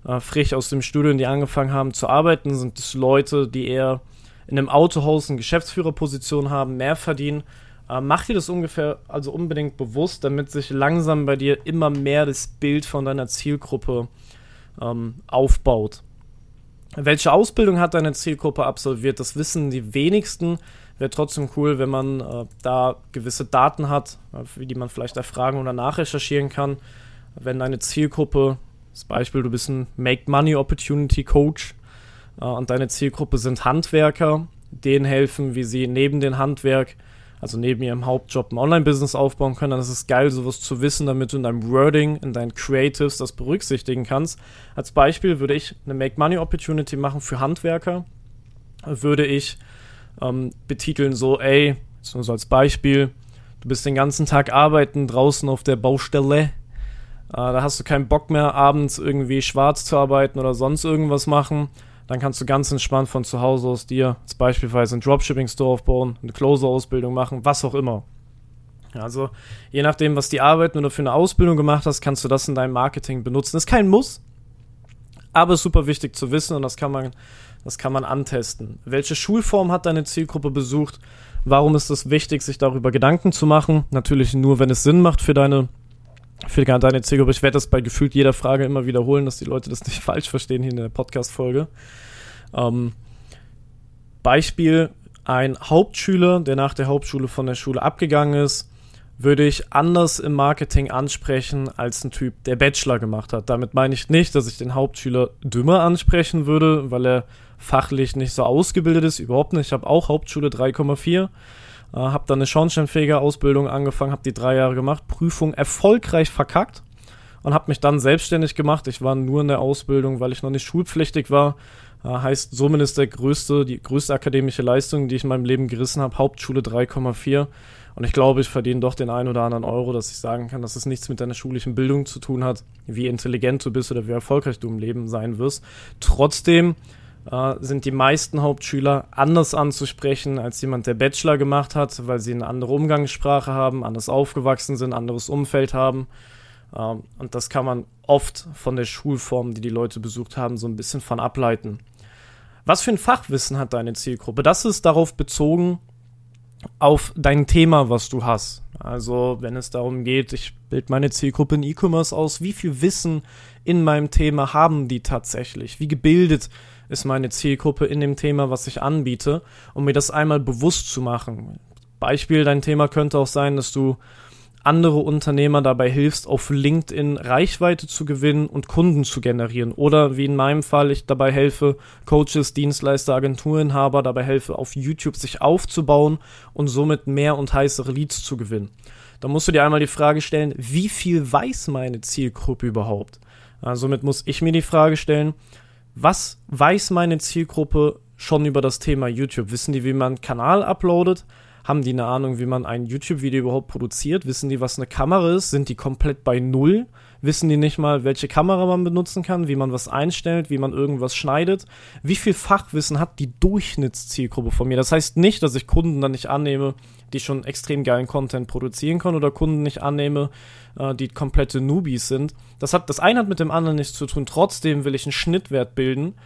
äh, 0.06 0.18
frisch 0.18 0.54
aus 0.54 0.70
dem 0.70 0.80
Studium, 0.80 1.18
die 1.18 1.26
angefangen 1.26 1.74
haben 1.74 1.92
zu 1.92 2.08
arbeiten? 2.08 2.54
Sind 2.54 2.78
es 2.78 2.94
Leute, 2.94 3.46
die 3.48 3.68
eher 3.68 4.00
in 4.46 4.56
einem 4.56 4.70
Autohaus 4.70 5.28
eine 5.28 5.36
Geschäftsführerposition 5.36 6.48
haben, 6.48 6.78
mehr 6.78 6.96
verdienen? 6.96 7.42
Äh, 7.90 8.00
mach 8.00 8.24
dir 8.24 8.34
das 8.34 8.48
ungefähr 8.48 9.00
also 9.06 9.30
unbedingt 9.30 9.76
bewusst, 9.76 10.24
damit 10.24 10.50
sich 10.50 10.70
langsam 10.70 11.26
bei 11.26 11.36
dir 11.36 11.66
immer 11.66 11.90
mehr 11.90 12.24
das 12.24 12.46
Bild 12.46 12.86
von 12.86 13.04
deiner 13.04 13.26
Zielgruppe 13.26 14.08
ähm, 14.80 15.16
aufbaut. 15.26 16.02
Welche 16.96 17.30
Ausbildung 17.30 17.78
hat 17.78 17.92
deine 17.92 18.14
Zielgruppe 18.14 18.64
absolviert? 18.64 19.20
Das 19.20 19.36
wissen 19.36 19.70
die 19.70 19.92
wenigsten. 19.92 20.58
Wäre 20.98 21.10
trotzdem 21.10 21.48
cool, 21.56 21.78
wenn 21.78 21.88
man 21.88 22.20
äh, 22.20 22.44
da 22.62 22.96
gewisse 23.12 23.44
Daten 23.44 23.88
hat, 23.88 24.18
äh, 24.32 24.64
die 24.64 24.74
man 24.74 24.88
vielleicht 24.88 25.16
erfragen 25.16 25.58
oder 25.58 25.72
nachrecherchieren 25.72 26.48
kann. 26.48 26.76
Wenn 27.34 27.58
deine 27.58 27.80
Zielgruppe, 27.80 28.58
das 28.92 29.04
Beispiel, 29.04 29.42
du 29.42 29.50
bist 29.50 29.68
ein 29.68 29.88
Make 29.96 30.30
Money 30.30 30.54
Opportunity 30.54 31.24
Coach 31.24 31.74
äh, 32.40 32.44
und 32.44 32.70
deine 32.70 32.88
Zielgruppe 32.88 33.38
sind 33.38 33.64
Handwerker, 33.64 34.46
denen 34.70 35.04
helfen, 35.04 35.54
wie 35.54 35.64
sie 35.64 35.86
neben 35.86 36.20
dem 36.20 36.38
Handwerk 36.38 36.96
also 37.44 37.58
neben 37.58 37.82
ihrem 37.82 38.06
Hauptjob 38.06 38.52
ein 38.52 38.58
Online-Business 38.58 39.14
aufbauen 39.14 39.54
können, 39.54 39.72
dann 39.72 39.80
ist 39.80 39.90
es 39.90 40.06
geil, 40.06 40.30
sowas 40.30 40.60
zu 40.60 40.80
wissen, 40.80 41.06
damit 41.06 41.30
du 41.30 41.36
in 41.36 41.42
deinem 41.42 41.68
Wording, 41.68 42.16
in 42.16 42.32
deinen 42.32 42.54
Creatives 42.54 43.18
das 43.18 43.32
berücksichtigen 43.32 44.04
kannst. 44.04 44.38
Als 44.74 44.92
Beispiel 44.92 45.40
würde 45.40 45.52
ich 45.52 45.74
eine 45.84 45.92
Make-Money-Opportunity 45.92 46.96
machen 46.96 47.20
für 47.20 47.40
Handwerker. 47.40 48.06
Würde 48.86 49.26
ich 49.26 49.58
ähm, 50.24 50.50
betiteln 50.66 51.12
so, 51.12 51.38
ey, 51.38 51.76
so 52.00 52.18
als 52.32 52.46
Beispiel, 52.46 53.10
du 53.60 53.68
bist 53.68 53.84
den 53.84 53.94
ganzen 53.94 54.26
Tag 54.26 54.52
arbeiten 54.52 55.06
draußen 55.06 55.48
auf 55.48 55.62
der 55.62 55.76
Baustelle. 55.76 56.40
Äh, 56.40 56.50
da 57.30 57.62
hast 57.62 57.80
du 57.80 57.84
keinen 57.84 58.08
Bock 58.08 58.30
mehr, 58.30 58.54
abends 58.54 58.98
irgendwie 58.98 59.42
schwarz 59.42 59.84
zu 59.84 59.96
arbeiten 59.96 60.38
oder 60.38 60.54
sonst 60.54 60.84
irgendwas 60.84 61.26
machen 61.26 61.68
dann 62.06 62.20
kannst 62.20 62.40
du 62.40 62.44
ganz 62.44 62.70
entspannt 62.70 63.08
von 63.08 63.24
zu 63.24 63.40
Hause 63.40 63.68
aus 63.68 63.86
dir 63.86 64.16
als 64.22 64.34
beispielsweise 64.34 64.94
einen 64.94 65.00
Dropshipping-Store 65.00 65.70
aufbauen, 65.70 66.18
eine 66.22 66.32
Closer-Ausbildung 66.32 67.14
machen, 67.14 67.44
was 67.44 67.64
auch 67.64 67.74
immer. 67.74 68.04
Also 68.92 69.30
je 69.70 69.82
nachdem, 69.82 70.14
was 70.14 70.28
die 70.28 70.40
Arbeit 70.40 70.76
oder 70.76 70.90
für 70.90 71.02
eine 71.02 71.12
Ausbildung 71.12 71.56
gemacht 71.56 71.86
hast, 71.86 72.00
kannst 72.00 72.22
du 72.22 72.28
das 72.28 72.46
in 72.46 72.54
deinem 72.54 72.72
Marketing 72.72 73.24
benutzen. 73.24 73.56
Ist 73.56 73.66
kein 73.66 73.88
Muss, 73.88 74.20
aber 75.32 75.56
super 75.56 75.86
wichtig 75.86 76.14
zu 76.14 76.30
wissen 76.30 76.54
und 76.54 76.62
das 76.62 76.76
kann 76.76 76.92
man, 76.92 77.10
das 77.64 77.78
kann 77.78 77.92
man 77.92 78.04
antesten. 78.04 78.78
Welche 78.84 79.16
Schulform 79.16 79.72
hat 79.72 79.86
deine 79.86 80.04
Zielgruppe 80.04 80.50
besucht? 80.50 81.00
Warum 81.44 81.74
ist 81.74 81.90
es 81.90 82.10
wichtig, 82.10 82.42
sich 82.42 82.58
darüber 82.58 82.90
Gedanken 82.90 83.32
zu 83.32 83.46
machen? 83.46 83.84
Natürlich 83.90 84.34
nur, 84.34 84.58
wenn 84.58 84.70
es 84.70 84.82
Sinn 84.82 85.00
macht 85.00 85.20
für 85.20 85.34
deine 85.34 85.68
für 86.46 86.64
deine 86.64 87.02
Zielgruppe. 87.02 87.30
Ich 87.30 87.42
werde 87.42 87.54
das 87.54 87.68
bei 87.68 87.80
gefühlt 87.80 88.14
jeder 88.14 88.32
Frage 88.32 88.64
immer 88.64 88.86
wiederholen, 88.86 89.24
dass 89.24 89.38
die 89.38 89.44
Leute 89.44 89.70
das 89.70 89.84
nicht 89.86 90.00
falsch 90.02 90.28
verstehen 90.28 90.62
hier 90.62 90.72
in 90.72 90.76
der 90.76 90.88
Podcast-Folge. 90.88 91.68
Ähm, 92.52 92.92
Beispiel, 94.22 94.90
ein 95.24 95.56
Hauptschüler, 95.58 96.40
der 96.40 96.56
nach 96.56 96.74
der 96.74 96.86
Hauptschule 96.86 97.28
von 97.28 97.46
der 97.46 97.54
Schule 97.54 97.80
abgegangen 97.80 98.42
ist, 98.42 98.70
würde 99.16 99.46
ich 99.46 99.72
anders 99.72 100.18
im 100.18 100.32
Marketing 100.32 100.90
ansprechen 100.90 101.70
als 101.76 102.04
ein 102.04 102.10
Typ, 102.10 102.34
der 102.44 102.56
Bachelor 102.56 102.98
gemacht 102.98 103.32
hat. 103.32 103.48
Damit 103.48 103.72
meine 103.74 103.94
ich 103.94 104.08
nicht, 104.08 104.34
dass 104.34 104.48
ich 104.48 104.58
den 104.58 104.74
Hauptschüler 104.74 105.30
dümmer 105.42 105.80
ansprechen 105.80 106.46
würde, 106.46 106.90
weil 106.90 107.06
er 107.06 107.24
fachlich 107.64 108.16
nicht 108.16 108.32
so 108.32 108.44
ausgebildet 108.44 109.04
ist. 109.04 109.18
Überhaupt 109.18 109.52
nicht. 109.52 109.66
Ich 109.66 109.72
habe 109.72 109.86
auch 109.86 110.08
Hauptschule 110.08 110.48
3,4 110.48 111.28
äh, 111.94 111.98
habe 111.98 112.24
dann 112.26 112.38
eine 112.38 112.46
Schornsteinfeger-Ausbildung 112.46 113.68
angefangen, 113.68 114.12
habe 114.12 114.22
die 114.24 114.34
drei 114.34 114.56
Jahre 114.56 114.74
gemacht, 114.74 115.06
Prüfung 115.06 115.54
erfolgreich 115.54 116.28
verkackt 116.30 116.82
und 117.42 117.54
habe 117.54 117.66
mich 117.68 117.80
dann 117.80 118.00
selbstständig 118.00 118.54
gemacht. 118.54 118.88
Ich 118.88 119.00
war 119.00 119.14
nur 119.14 119.42
in 119.42 119.48
der 119.48 119.60
Ausbildung, 119.60 120.18
weil 120.18 120.32
ich 120.32 120.42
noch 120.42 120.50
nicht 120.50 120.64
schulpflichtig 120.64 121.30
war. 121.30 121.56
Äh, 122.02 122.08
heißt, 122.08 122.54
somit 122.54 122.80
ist 122.80 122.98
der 122.98 123.06
größte, 123.06 123.64
die 123.64 123.80
größte 123.80 124.12
akademische 124.12 124.62
Leistung, 124.62 125.08
die 125.08 125.16
ich 125.16 125.22
in 125.22 125.28
meinem 125.28 125.44
Leben 125.44 125.68
gerissen 125.68 126.02
habe, 126.02 126.18
Hauptschule 126.18 126.60
3,4. 126.60 127.46
Und 127.94 128.02
ich 128.02 128.12
glaube, 128.12 128.40
ich 128.40 128.48
verdiene 128.48 128.80
doch 128.80 128.96
den 128.96 129.08
einen 129.08 129.28
oder 129.28 129.42
anderen 129.42 129.62
Euro, 129.62 129.92
dass 129.92 130.10
ich 130.10 130.16
sagen 130.16 130.48
kann, 130.48 130.62
dass 130.62 130.74
es 130.74 130.84
nichts 130.84 131.08
mit 131.08 131.20
deiner 131.20 131.34
schulischen 131.34 131.76
Bildung 131.76 132.06
zu 132.06 132.18
tun 132.18 132.42
hat, 132.42 132.64
wie 132.88 133.06
intelligent 133.06 133.64
du 133.64 133.70
bist 133.70 133.92
oder 133.92 134.08
wie 134.08 134.12
erfolgreich 134.12 134.58
du 134.58 134.68
im 134.68 134.80
Leben 134.80 135.06
sein 135.06 135.38
wirst. 135.38 135.62
Trotzdem 136.00 136.74
äh, 137.30 137.54
sind 137.60 137.84
die 137.84 137.90
meisten 137.90 138.42
Hauptschüler 138.42 139.08
anders 139.10 139.54
anzusprechen 139.54 140.38
als 140.38 140.60
jemand, 140.60 140.86
der 140.86 140.94
Bachelor 140.94 141.38
gemacht 141.38 141.74
hat, 141.74 142.06
weil 142.06 142.20
sie 142.20 142.32
eine 142.32 142.46
andere 142.46 142.72
Umgangssprache 142.72 143.52
haben, 143.52 143.84
anders 143.84 144.08
aufgewachsen 144.08 144.76
sind, 144.76 144.92
anderes 144.92 145.28
Umfeld 145.28 145.74
haben. 145.74 146.06
Ähm, 146.76 147.04
und 147.18 147.34
das 147.34 147.48
kann 147.48 147.64
man 147.64 147.84
oft 148.06 148.46
von 148.54 148.76
der 148.76 148.84
Schulform, 148.84 149.54
die 149.54 149.60
die 149.60 149.70
Leute 149.70 150.00
besucht 150.00 150.36
haben, 150.36 150.56
so 150.56 150.66
ein 150.66 150.76
bisschen 150.76 151.00
von 151.00 151.20
ableiten. 151.20 151.78
Was 152.66 152.82
für 152.82 152.90
ein 152.90 152.98
Fachwissen 152.98 153.58
hat 153.58 153.74
deine 153.74 153.92
Zielgruppe? 153.92 154.42
Das 154.42 154.64
ist 154.64 154.86
darauf 154.86 155.14
bezogen, 155.14 155.78
auf 156.78 157.12
dein 157.16 157.46
Thema, 157.46 157.90
was 157.90 158.08
du 158.08 158.24
hast. 158.24 158.62
Also, 158.78 159.38
wenn 159.40 159.56
es 159.56 159.70
darum 159.70 160.04
geht, 160.04 160.32
ich 160.32 160.54
bilde 160.70 160.86
meine 160.90 161.10
Zielgruppe 161.10 161.56
in 161.56 161.62
E-Commerce 161.62 162.14
aus, 162.14 162.40
wie 162.40 162.52
viel 162.52 162.80
Wissen 162.80 163.22
in 163.64 163.84
meinem 163.84 164.10
Thema 164.10 164.52
haben 164.54 164.88
die 164.88 165.00
tatsächlich? 165.00 165.80
Wie 165.80 165.88
gebildet 165.88 166.50
ist 166.94 167.04
meine 167.04 167.28
Zielgruppe 167.28 167.84
in 167.84 168.00
dem 168.00 168.16
Thema, 168.16 168.48
was 168.48 168.66
ich 168.66 168.80
anbiete, 168.80 169.42
um 169.74 169.84
mir 169.84 169.92
das 169.92 170.10
einmal 170.10 170.40
bewusst 170.40 170.90
zu 170.90 171.02
machen. 171.02 171.58
Beispiel, 172.00 172.44
dein 172.44 172.62
Thema 172.62 172.88
könnte 172.88 173.18
auch 173.18 173.26
sein, 173.26 173.56
dass 173.56 173.70
du 173.72 173.98
andere 174.62 174.96
Unternehmer 174.96 175.60
dabei 175.60 175.90
hilfst, 175.90 176.26
auf 176.26 176.48
LinkedIn 176.48 177.18
Reichweite 177.18 177.86
zu 177.86 178.06
gewinnen 178.06 178.46
und 178.46 178.66
Kunden 178.66 179.04
zu 179.04 179.20
generieren. 179.20 179.72
Oder 179.72 180.16
wie 180.16 180.24
in 180.24 180.36
meinem 180.36 180.62
Fall, 180.62 180.90
ich 180.90 181.04
dabei 181.04 181.30
helfe, 181.30 181.76
Coaches, 182.06 182.54
Dienstleister, 182.54 183.14
Agenturinhaber 183.14 184.02
dabei 184.02 184.22
helfe, 184.22 184.58
auf 184.58 184.74
YouTube 184.74 185.16
sich 185.16 185.42
aufzubauen 185.42 186.18
und 186.54 186.68
somit 186.68 187.06
mehr 187.06 187.36
und 187.36 187.52
heißere 187.52 187.92
Leads 187.92 188.22
zu 188.22 188.38
gewinnen. 188.38 188.70
Da 189.20 189.28
musst 189.28 189.48
du 189.48 189.52
dir 189.52 189.64
einmal 189.64 189.80
die 189.80 189.86
Frage 189.86 190.22
stellen, 190.22 190.54
wie 190.56 190.88
viel 190.88 191.30
weiß 191.30 191.68
meine 191.68 192.00
Zielgruppe 192.00 192.66
überhaupt? 192.66 193.20
Somit 193.74 194.02
muss 194.02 194.22
ich 194.26 194.40
mir 194.40 194.52
die 194.52 194.62
Frage 194.62 194.96
stellen, 194.96 195.34
was 195.94 196.42
weiß 196.48 196.90
meine 196.90 197.18
Zielgruppe 197.18 198.00
schon 198.16 198.46
über 198.46 198.60
das 198.60 198.78
Thema 198.78 199.08
YouTube? 199.08 199.50
Wissen 199.50 199.72
die, 199.72 199.84
wie 199.84 199.92
man 199.92 200.14
einen 200.14 200.20
Kanal 200.20 200.62
uploadet? 200.62 201.24
Haben 201.64 201.82
die 201.82 201.90
eine 201.90 202.04
Ahnung, 202.04 202.38
wie 202.38 202.46
man 202.46 202.66
ein 202.66 202.84
YouTube-Video 202.84 203.42
überhaupt 203.42 203.68
produziert? 203.68 204.26
Wissen 204.26 204.48
die, 204.48 204.60
was 204.60 204.78
eine 204.78 204.86
Kamera 204.86 205.34
ist? 205.34 205.50
Sind 205.50 205.68
die 205.68 205.76
komplett 205.76 206.24
bei 206.24 206.40
Null? 206.40 206.86
Wissen 207.24 207.48
die 207.48 207.56
nicht 207.56 207.78
mal, 207.78 208.04
welche 208.04 208.28
Kamera 208.28 208.66
man 208.66 208.84
benutzen 208.84 209.22
kann, 209.22 209.48
wie 209.48 209.56
man 209.56 209.72
was 209.72 209.88
einstellt, 209.88 210.50
wie 210.50 210.58
man 210.58 210.74
irgendwas 210.74 211.16
schneidet? 211.16 211.64
Wie 212.02 212.16
viel 212.16 212.34
Fachwissen 212.34 213.00
hat 213.00 213.18
die 213.18 213.32
Durchschnittszielgruppe 213.40 214.50
von 214.50 214.68
mir? 214.68 214.76
Das 214.76 214.92
heißt 214.92 215.16
nicht, 215.16 215.42
dass 215.42 215.54
ich 215.54 215.66
Kunden 215.66 216.02
dann 216.02 216.10
nicht 216.10 216.28
annehme, 216.28 216.74
die 217.14 217.20
schon 217.20 217.44
extrem 217.44 217.82
geilen 217.82 218.06
Content 218.06 218.46
produzieren 218.46 218.98
können 218.98 219.16
oder 219.16 219.30
Kunden 219.30 219.62
nicht 219.62 219.80
annehme, 219.82 220.28
äh, 220.78 220.94
die 220.94 221.08
komplette 221.08 221.62
Newbies 221.62 222.08
sind. 222.08 222.34
Das, 222.58 222.74
hat, 222.74 222.90
das 222.90 223.00
eine 223.00 223.20
hat 223.20 223.28
mit 223.28 223.40
dem 223.40 223.50
anderen 223.50 223.76
nichts 223.76 223.94
zu 223.94 224.04
tun. 224.04 224.26
Trotzdem 224.26 224.84
will 224.84 224.94
ich 224.94 225.06
einen 225.06 225.12
Schnittwert 225.12 225.74
bilden, 225.74 226.16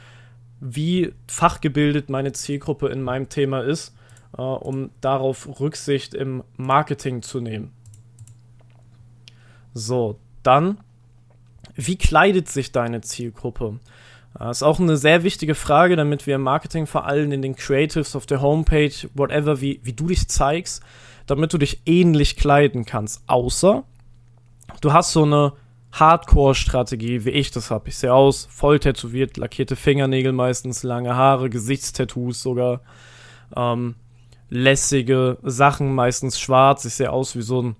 wie 0.60 1.12
fachgebildet 1.28 2.10
meine 2.10 2.32
Zielgruppe 2.32 2.88
in 2.88 3.02
meinem 3.02 3.28
Thema 3.28 3.60
ist, 3.60 3.94
äh, 4.36 4.42
um 4.42 4.90
darauf 5.00 5.60
Rücksicht 5.60 6.12
im 6.14 6.42
Marketing 6.56 7.22
zu 7.22 7.40
nehmen. 7.40 7.70
So, 9.74 10.18
dann, 10.42 10.78
wie 11.78 11.97
kleidet 11.97 12.49
sich 12.49 12.73
deine 12.73 13.02
Zielgruppe? 13.02 13.78
Das 14.37 14.58
ist 14.58 14.62
auch 14.64 14.80
eine 14.80 14.97
sehr 14.97 15.23
wichtige 15.23 15.54
Frage, 15.54 15.94
damit 15.94 16.26
wir 16.26 16.35
im 16.35 16.42
Marketing 16.42 16.87
vor 16.87 17.06
allem 17.06 17.30
in 17.30 17.40
den 17.40 17.54
Creatives 17.54 18.16
auf 18.16 18.26
der 18.26 18.42
Homepage, 18.42 18.92
whatever, 19.14 19.61
wie, 19.61 19.80
wie 19.85 19.92
du 19.92 20.08
dich 20.08 20.28
zeigst, 20.28 20.82
damit 21.26 21.52
du 21.52 21.58
dich 21.58 21.82
ähnlich 21.87 22.37
kleiden 22.37 22.85
kannst. 22.85 23.23
Außer 23.28 23.85
du 24.80 24.92
hast 24.92 25.12
so 25.12 25.23
eine 25.23 25.52
Hardcore-Strategie, 25.92 27.25
wie 27.25 27.30
ich 27.30 27.52
das 27.52 27.70
habe. 27.70 27.88
Ich 27.88 27.97
sehe 27.97 28.12
aus, 28.12 28.49
voll 28.50 28.80
tätowiert, 28.80 29.37
lackierte 29.37 29.76
Fingernägel 29.76 30.32
meistens, 30.32 30.82
lange 30.82 31.14
Haare, 31.14 31.49
Gesichtstattoos 31.49 32.42
sogar, 32.42 32.80
ähm, 33.56 33.94
lässige 34.50 35.38
Sachen, 35.42 35.94
meistens 35.94 36.40
schwarz. 36.40 36.85
Ich 36.85 36.94
sehe 36.94 37.12
aus 37.12 37.37
wie 37.37 37.42
so 37.42 37.62
ein 37.62 37.76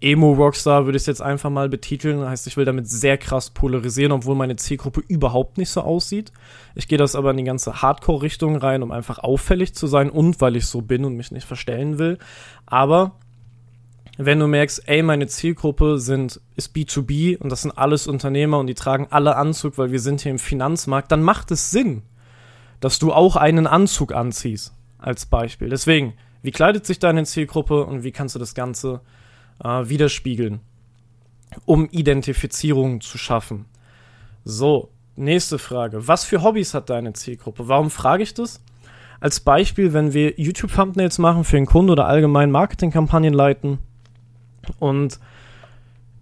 Emo-Rockstar, 0.00 0.84
würde 0.84 0.96
ich 0.96 1.02
es 1.02 1.06
jetzt 1.06 1.22
einfach 1.22 1.48
mal 1.48 1.68
betiteln. 1.68 2.20
Das 2.20 2.28
heißt, 2.28 2.46
ich 2.46 2.56
will 2.56 2.66
damit 2.66 2.88
sehr 2.88 3.16
krass 3.16 3.50
polarisieren, 3.50 4.12
obwohl 4.12 4.34
meine 4.34 4.56
Zielgruppe 4.56 5.02
überhaupt 5.08 5.56
nicht 5.56 5.70
so 5.70 5.80
aussieht. 5.80 6.32
Ich 6.74 6.86
gehe 6.86 6.98
das 6.98 7.14
aber 7.14 7.30
in 7.30 7.38
die 7.38 7.44
ganze 7.44 7.80
Hardcore-Richtung 7.80 8.56
rein, 8.56 8.82
um 8.82 8.90
einfach 8.90 9.18
auffällig 9.18 9.74
zu 9.74 9.86
sein 9.86 10.10
und 10.10 10.40
weil 10.40 10.56
ich 10.56 10.66
so 10.66 10.82
bin 10.82 11.04
und 11.04 11.16
mich 11.16 11.30
nicht 11.30 11.46
verstellen 11.46 11.98
will. 11.98 12.18
Aber 12.66 13.12
wenn 14.18 14.38
du 14.38 14.46
merkst, 14.46 14.82
ey, 14.86 15.02
meine 15.02 15.26
Zielgruppe 15.26 15.98
sind, 15.98 16.40
ist 16.56 16.74
B2B 16.74 17.38
und 17.38 17.50
das 17.50 17.62
sind 17.62 17.76
alles 17.76 18.06
Unternehmer 18.06 18.58
und 18.58 18.66
die 18.66 18.74
tragen 18.74 19.08
alle 19.10 19.36
Anzug, 19.36 19.78
weil 19.78 19.92
wir 19.92 20.00
sind 20.00 20.22
hier 20.22 20.30
im 20.30 20.38
Finanzmarkt, 20.38 21.12
dann 21.12 21.22
macht 21.22 21.50
es 21.50 21.70
Sinn, 21.70 22.02
dass 22.80 22.98
du 22.98 23.12
auch 23.12 23.36
einen 23.36 23.66
Anzug 23.66 24.14
anziehst, 24.14 24.72
als 24.98 25.26
Beispiel. 25.26 25.68
Deswegen, 25.68 26.14
wie 26.42 26.50
kleidet 26.50 26.86
sich 26.86 26.98
deine 26.98 27.24
Zielgruppe 27.24 27.84
und 27.84 28.04
wie 28.04 28.12
kannst 28.12 28.34
du 28.34 28.38
das 28.38 28.54
Ganze 28.54 29.00
äh, 29.62 29.88
widerspiegeln, 29.88 30.60
um 31.64 31.88
Identifizierung 31.90 33.00
zu 33.00 33.18
schaffen? 33.18 33.66
So, 34.44 34.90
nächste 35.16 35.58
Frage. 35.58 36.06
Was 36.08 36.24
für 36.24 36.42
Hobbys 36.42 36.74
hat 36.74 36.90
deine 36.90 37.12
Zielgruppe? 37.12 37.68
Warum 37.68 37.90
frage 37.90 38.22
ich 38.22 38.34
das? 38.34 38.62
Als 39.18 39.40
Beispiel, 39.40 39.92
wenn 39.92 40.12
wir 40.12 40.38
YouTube-Thumbnails 40.38 41.18
machen 41.18 41.44
für 41.44 41.56
einen 41.56 41.66
Kunden 41.66 41.90
oder 41.90 42.06
allgemein 42.06 42.50
Marketingkampagnen 42.50 43.32
leiten, 43.32 43.78
und 44.78 45.20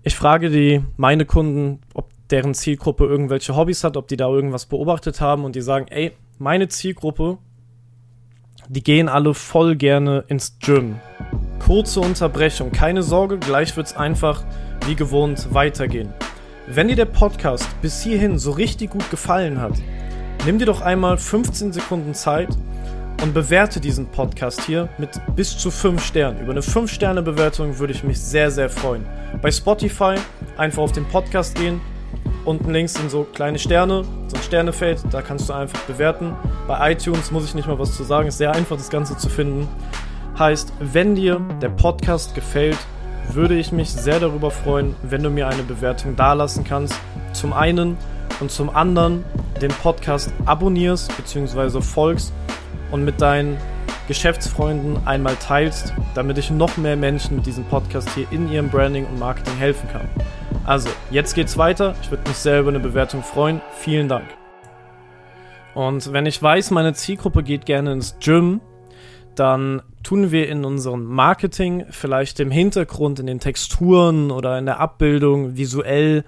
ich 0.02 0.14
frage 0.14 0.50
die, 0.50 0.82
meine 0.96 1.24
Kunden, 1.24 1.80
ob 1.94 2.10
deren 2.30 2.54
Zielgruppe 2.54 3.04
irgendwelche 3.04 3.56
Hobbys 3.56 3.84
hat, 3.84 3.96
ob 3.96 4.08
die 4.08 4.16
da 4.16 4.28
irgendwas 4.28 4.66
beobachtet 4.66 5.20
haben 5.20 5.44
und 5.44 5.56
die 5.56 5.60
sagen, 5.60 5.86
ey, 5.88 6.12
meine 6.38 6.68
Zielgruppe, 6.68 7.38
die 8.68 8.82
gehen 8.82 9.08
alle 9.08 9.34
voll 9.34 9.76
gerne 9.76 10.24
ins 10.28 10.58
Gym. 10.58 11.00
Kurze 11.58 12.00
Unterbrechung, 12.00 12.72
keine 12.72 13.02
Sorge, 13.02 13.38
gleich 13.38 13.76
wird 13.76 13.86
es 13.86 13.96
einfach 13.96 14.44
wie 14.86 14.94
gewohnt 14.94 15.52
weitergehen. 15.54 16.12
Wenn 16.66 16.88
dir 16.88 16.96
der 16.96 17.04
Podcast 17.04 17.68
bis 17.82 18.02
hierhin 18.02 18.38
so 18.38 18.50
richtig 18.52 18.90
gut 18.90 19.10
gefallen 19.10 19.60
hat, 19.60 19.74
nimm 20.46 20.58
dir 20.58 20.66
doch 20.66 20.80
einmal 20.80 21.16
15 21.18 21.72
Sekunden 21.72 22.14
Zeit 22.14 22.48
und 23.22 23.32
bewerte 23.32 23.80
diesen 23.80 24.06
Podcast 24.06 24.62
hier 24.62 24.88
mit 24.98 25.10
bis 25.36 25.56
zu 25.56 25.70
5 25.70 26.04
Sternen. 26.04 26.40
Über 26.40 26.52
eine 26.52 26.60
5-Sterne-Bewertung 26.60 27.78
würde 27.78 27.92
ich 27.92 28.04
mich 28.04 28.20
sehr, 28.20 28.50
sehr 28.50 28.68
freuen. 28.68 29.06
Bei 29.40 29.50
Spotify 29.50 30.16
einfach 30.56 30.82
auf 30.82 30.92
den 30.92 31.06
Podcast 31.06 31.54
gehen. 31.54 31.80
Unten 32.44 32.70
links 32.70 32.94
sind 32.94 33.10
so 33.10 33.24
kleine 33.24 33.58
Sterne, 33.58 34.04
so 34.28 34.36
ein 34.36 34.42
Sternefeld, 34.42 35.02
da 35.10 35.22
kannst 35.22 35.48
du 35.48 35.54
einfach 35.54 35.80
bewerten. 35.82 36.34
Bei 36.66 36.92
iTunes 36.92 37.30
muss 37.30 37.46
ich 37.46 37.54
nicht 37.54 37.66
mal 37.66 37.78
was 37.78 37.96
zu 37.96 38.04
sagen, 38.04 38.28
ist 38.28 38.38
sehr 38.38 38.52
einfach 38.52 38.76
das 38.76 38.90
Ganze 38.90 39.16
zu 39.16 39.30
finden. 39.30 39.66
Heißt, 40.38 40.72
wenn 40.80 41.14
dir 41.14 41.40
der 41.62 41.68
Podcast 41.68 42.34
gefällt, 42.34 42.78
würde 43.32 43.54
ich 43.54 43.70
mich 43.70 43.90
sehr 43.90 44.18
darüber 44.18 44.50
freuen, 44.50 44.96
wenn 45.02 45.22
du 45.22 45.30
mir 45.30 45.46
eine 45.46 45.62
Bewertung 45.62 46.16
dalassen 46.16 46.64
kannst. 46.64 46.98
Zum 47.32 47.52
einen 47.52 47.96
und 48.40 48.50
zum 48.50 48.68
anderen 48.68 49.24
den 49.62 49.70
Podcast 49.70 50.32
abonnierst 50.44 51.16
bzw. 51.16 51.80
folgst 51.80 52.32
und 52.90 53.04
mit 53.04 53.20
deinen 53.20 53.56
Geschäftsfreunden 54.08 55.06
einmal 55.06 55.36
teilst, 55.36 55.94
damit 56.14 56.36
ich 56.36 56.50
noch 56.50 56.76
mehr 56.76 56.96
Menschen 56.96 57.36
mit 57.36 57.46
diesem 57.46 57.64
Podcast 57.64 58.10
hier 58.10 58.26
in 58.32 58.50
ihrem 58.50 58.68
Branding 58.70 59.06
und 59.06 59.18
Marketing 59.18 59.56
helfen 59.56 59.88
kann. 59.90 60.08
Also, 60.64 60.88
jetzt 61.10 61.34
geht's 61.34 61.56
weiter. 61.56 61.94
Ich 62.02 62.10
würde 62.10 62.28
mich 62.28 62.36
sehr 62.36 62.60
über 62.60 62.70
eine 62.70 62.80
Bewertung 62.80 63.22
freuen. 63.22 63.60
Vielen 63.78 64.08
Dank. 64.08 64.26
Und 65.74 66.12
wenn 66.12 66.26
ich 66.26 66.42
weiß, 66.42 66.70
meine 66.72 66.92
Zielgruppe 66.92 67.42
geht 67.42 67.66
gerne 67.66 67.92
ins 67.92 68.18
Gym, 68.20 68.60
dann 69.38 69.82
tun 70.02 70.30
wir 70.30 70.48
in 70.48 70.64
unserem 70.64 71.04
Marketing 71.04 71.84
vielleicht 71.90 72.40
im 72.40 72.50
Hintergrund, 72.50 73.20
in 73.20 73.26
den 73.26 73.40
Texturen 73.40 74.30
oder 74.30 74.58
in 74.58 74.66
der 74.66 74.80
Abbildung 74.80 75.56
visuell 75.56 76.24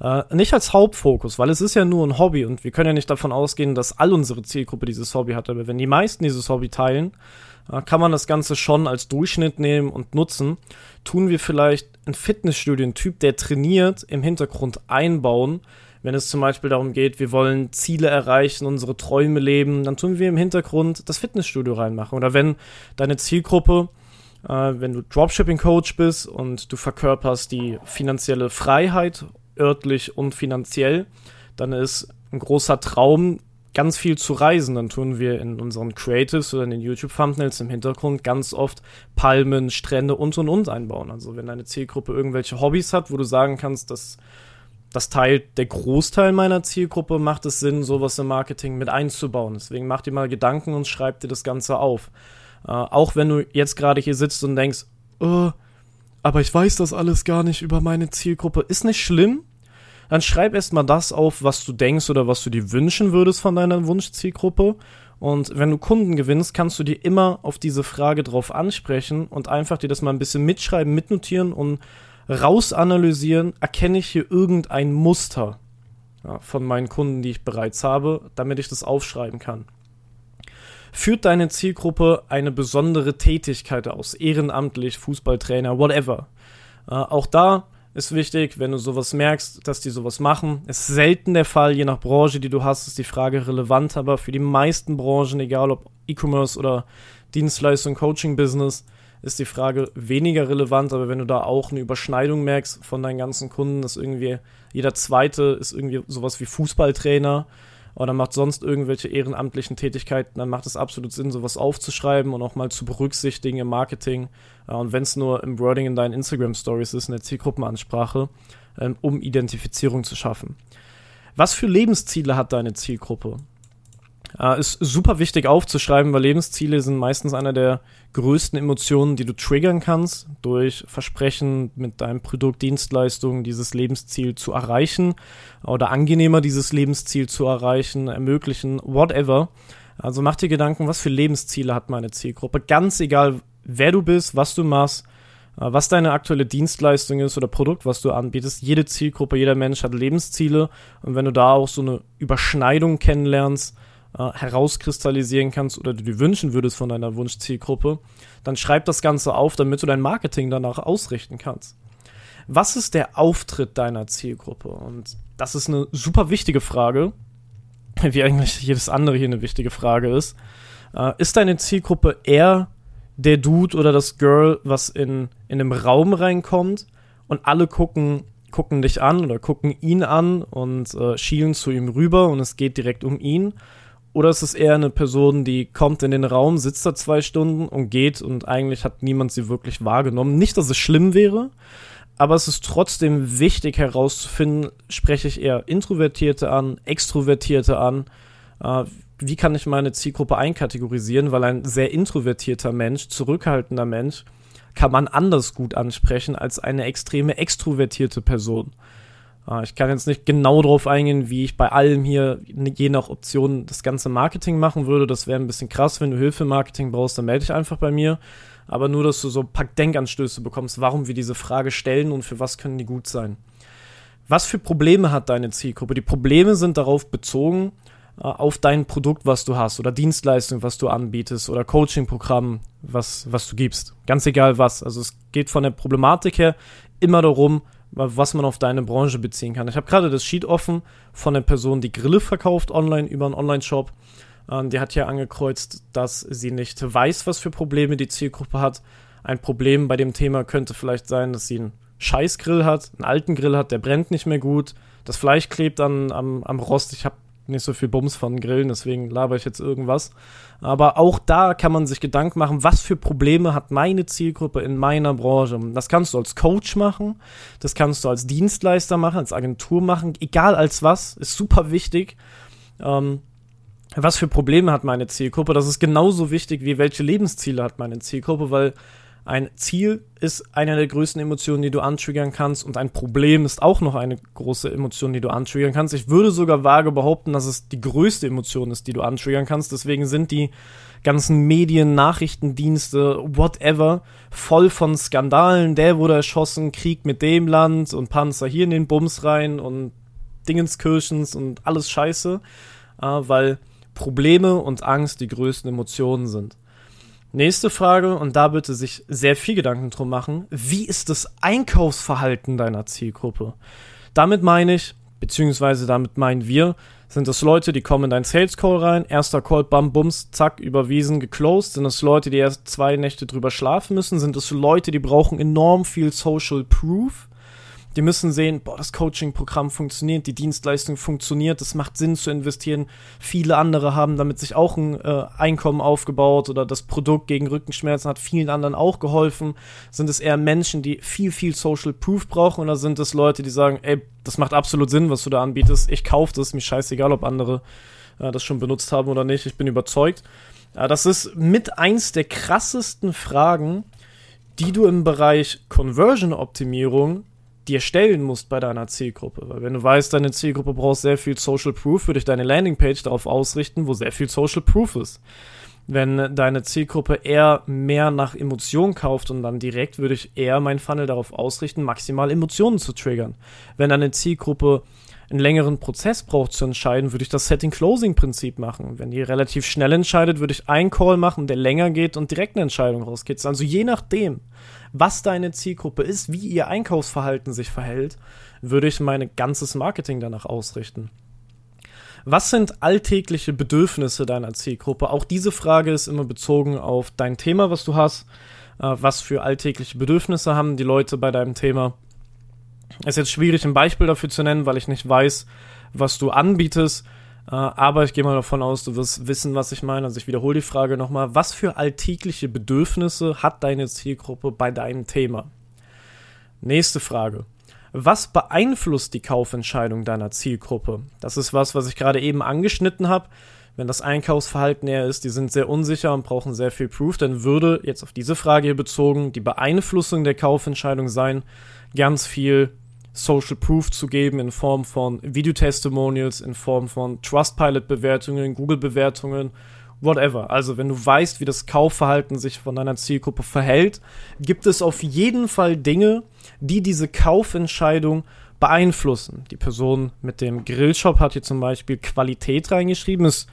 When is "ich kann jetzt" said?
209.64-210.06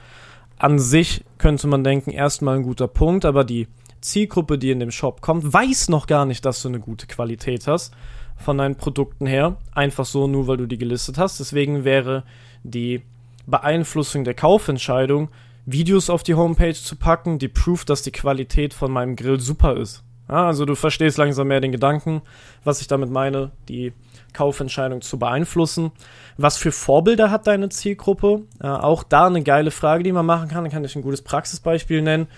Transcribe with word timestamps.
an 0.58 0.78
sich, 0.78 1.24
könnte 1.38 1.66
man 1.66 1.82
denken, 1.82 2.10
erstmal 2.10 2.56
ein 2.56 2.62
guter 2.62 2.88
Punkt, 2.88 3.24
aber 3.24 3.44
die 3.44 3.68
Zielgruppe, 4.00 4.58
die 4.58 4.70
in 4.70 4.80
dem 4.80 4.90
Shop 4.90 5.20
kommt, 5.20 5.52
weiß 5.52 5.88
noch 5.88 6.06
gar 6.06 6.26
nicht, 6.26 6.44
dass 6.44 6.62
du 6.62 6.68
eine 6.68 6.80
gute 6.80 7.06
Qualität 7.06 7.66
hast 7.66 7.94
von 8.36 8.58
deinen 8.58 8.76
Produkten 8.76 9.26
her. 9.26 9.56
Einfach 9.74 10.04
so, 10.04 10.28
nur 10.28 10.46
weil 10.46 10.58
du 10.58 10.66
die 10.66 10.78
gelistet 10.78 11.18
hast. 11.18 11.40
Deswegen 11.40 11.84
wäre 11.84 12.24
die 12.62 13.02
Beeinflussung 13.46 14.24
der 14.24 14.34
Kaufentscheidung, 14.34 15.28
Videos 15.66 16.10
auf 16.10 16.22
die 16.22 16.34
Homepage 16.34 16.74
zu 16.74 16.96
packen, 16.96 17.38
die 17.38 17.48
proof, 17.48 17.84
dass 17.84 18.02
die 18.02 18.12
Qualität 18.12 18.74
von 18.74 18.92
meinem 18.92 19.16
Grill 19.16 19.40
super 19.40 19.76
ist. 19.76 20.04
Ja, 20.28 20.46
also 20.46 20.66
du 20.66 20.74
verstehst 20.74 21.16
langsam 21.16 21.48
mehr 21.48 21.60
den 21.60 21.72
Gedanken, 21.72 22.20
was 22.62 22.80
ich 22.82 22.86
damit 22.86 23.10
meine, 23.10 23.50
die 23.68 23.92
Kaufentscheidung 24.34 25.00
zu 25.00 25.18
beeinflussen. 25.18 25.90
Was 26.36 26.58
für 26.58 26.70
Vorbilder 26.70 27.30
hat 27.30 27.46
deine 27.46 27.70
Zielgruppe? 27.70 28.42
Äh, 28.60 28.66
auch 28.66 29.02
da 29.02 29.26
eine 29.26 29.42
geile 29.42 29.70
Frage, 29.70 30.02
die 30.02 30.12
man 30.12 30.26
machen 30.26 30.48
kann. 30.48 30.64
Da 30.64 30.70
kann 30.70 30.84
ich 30.84 30.94
ein 30.94 31.02
gutes 31.02 31.22
Praxisbeispiel 31.22 32.02
nennen. 32.02 32.28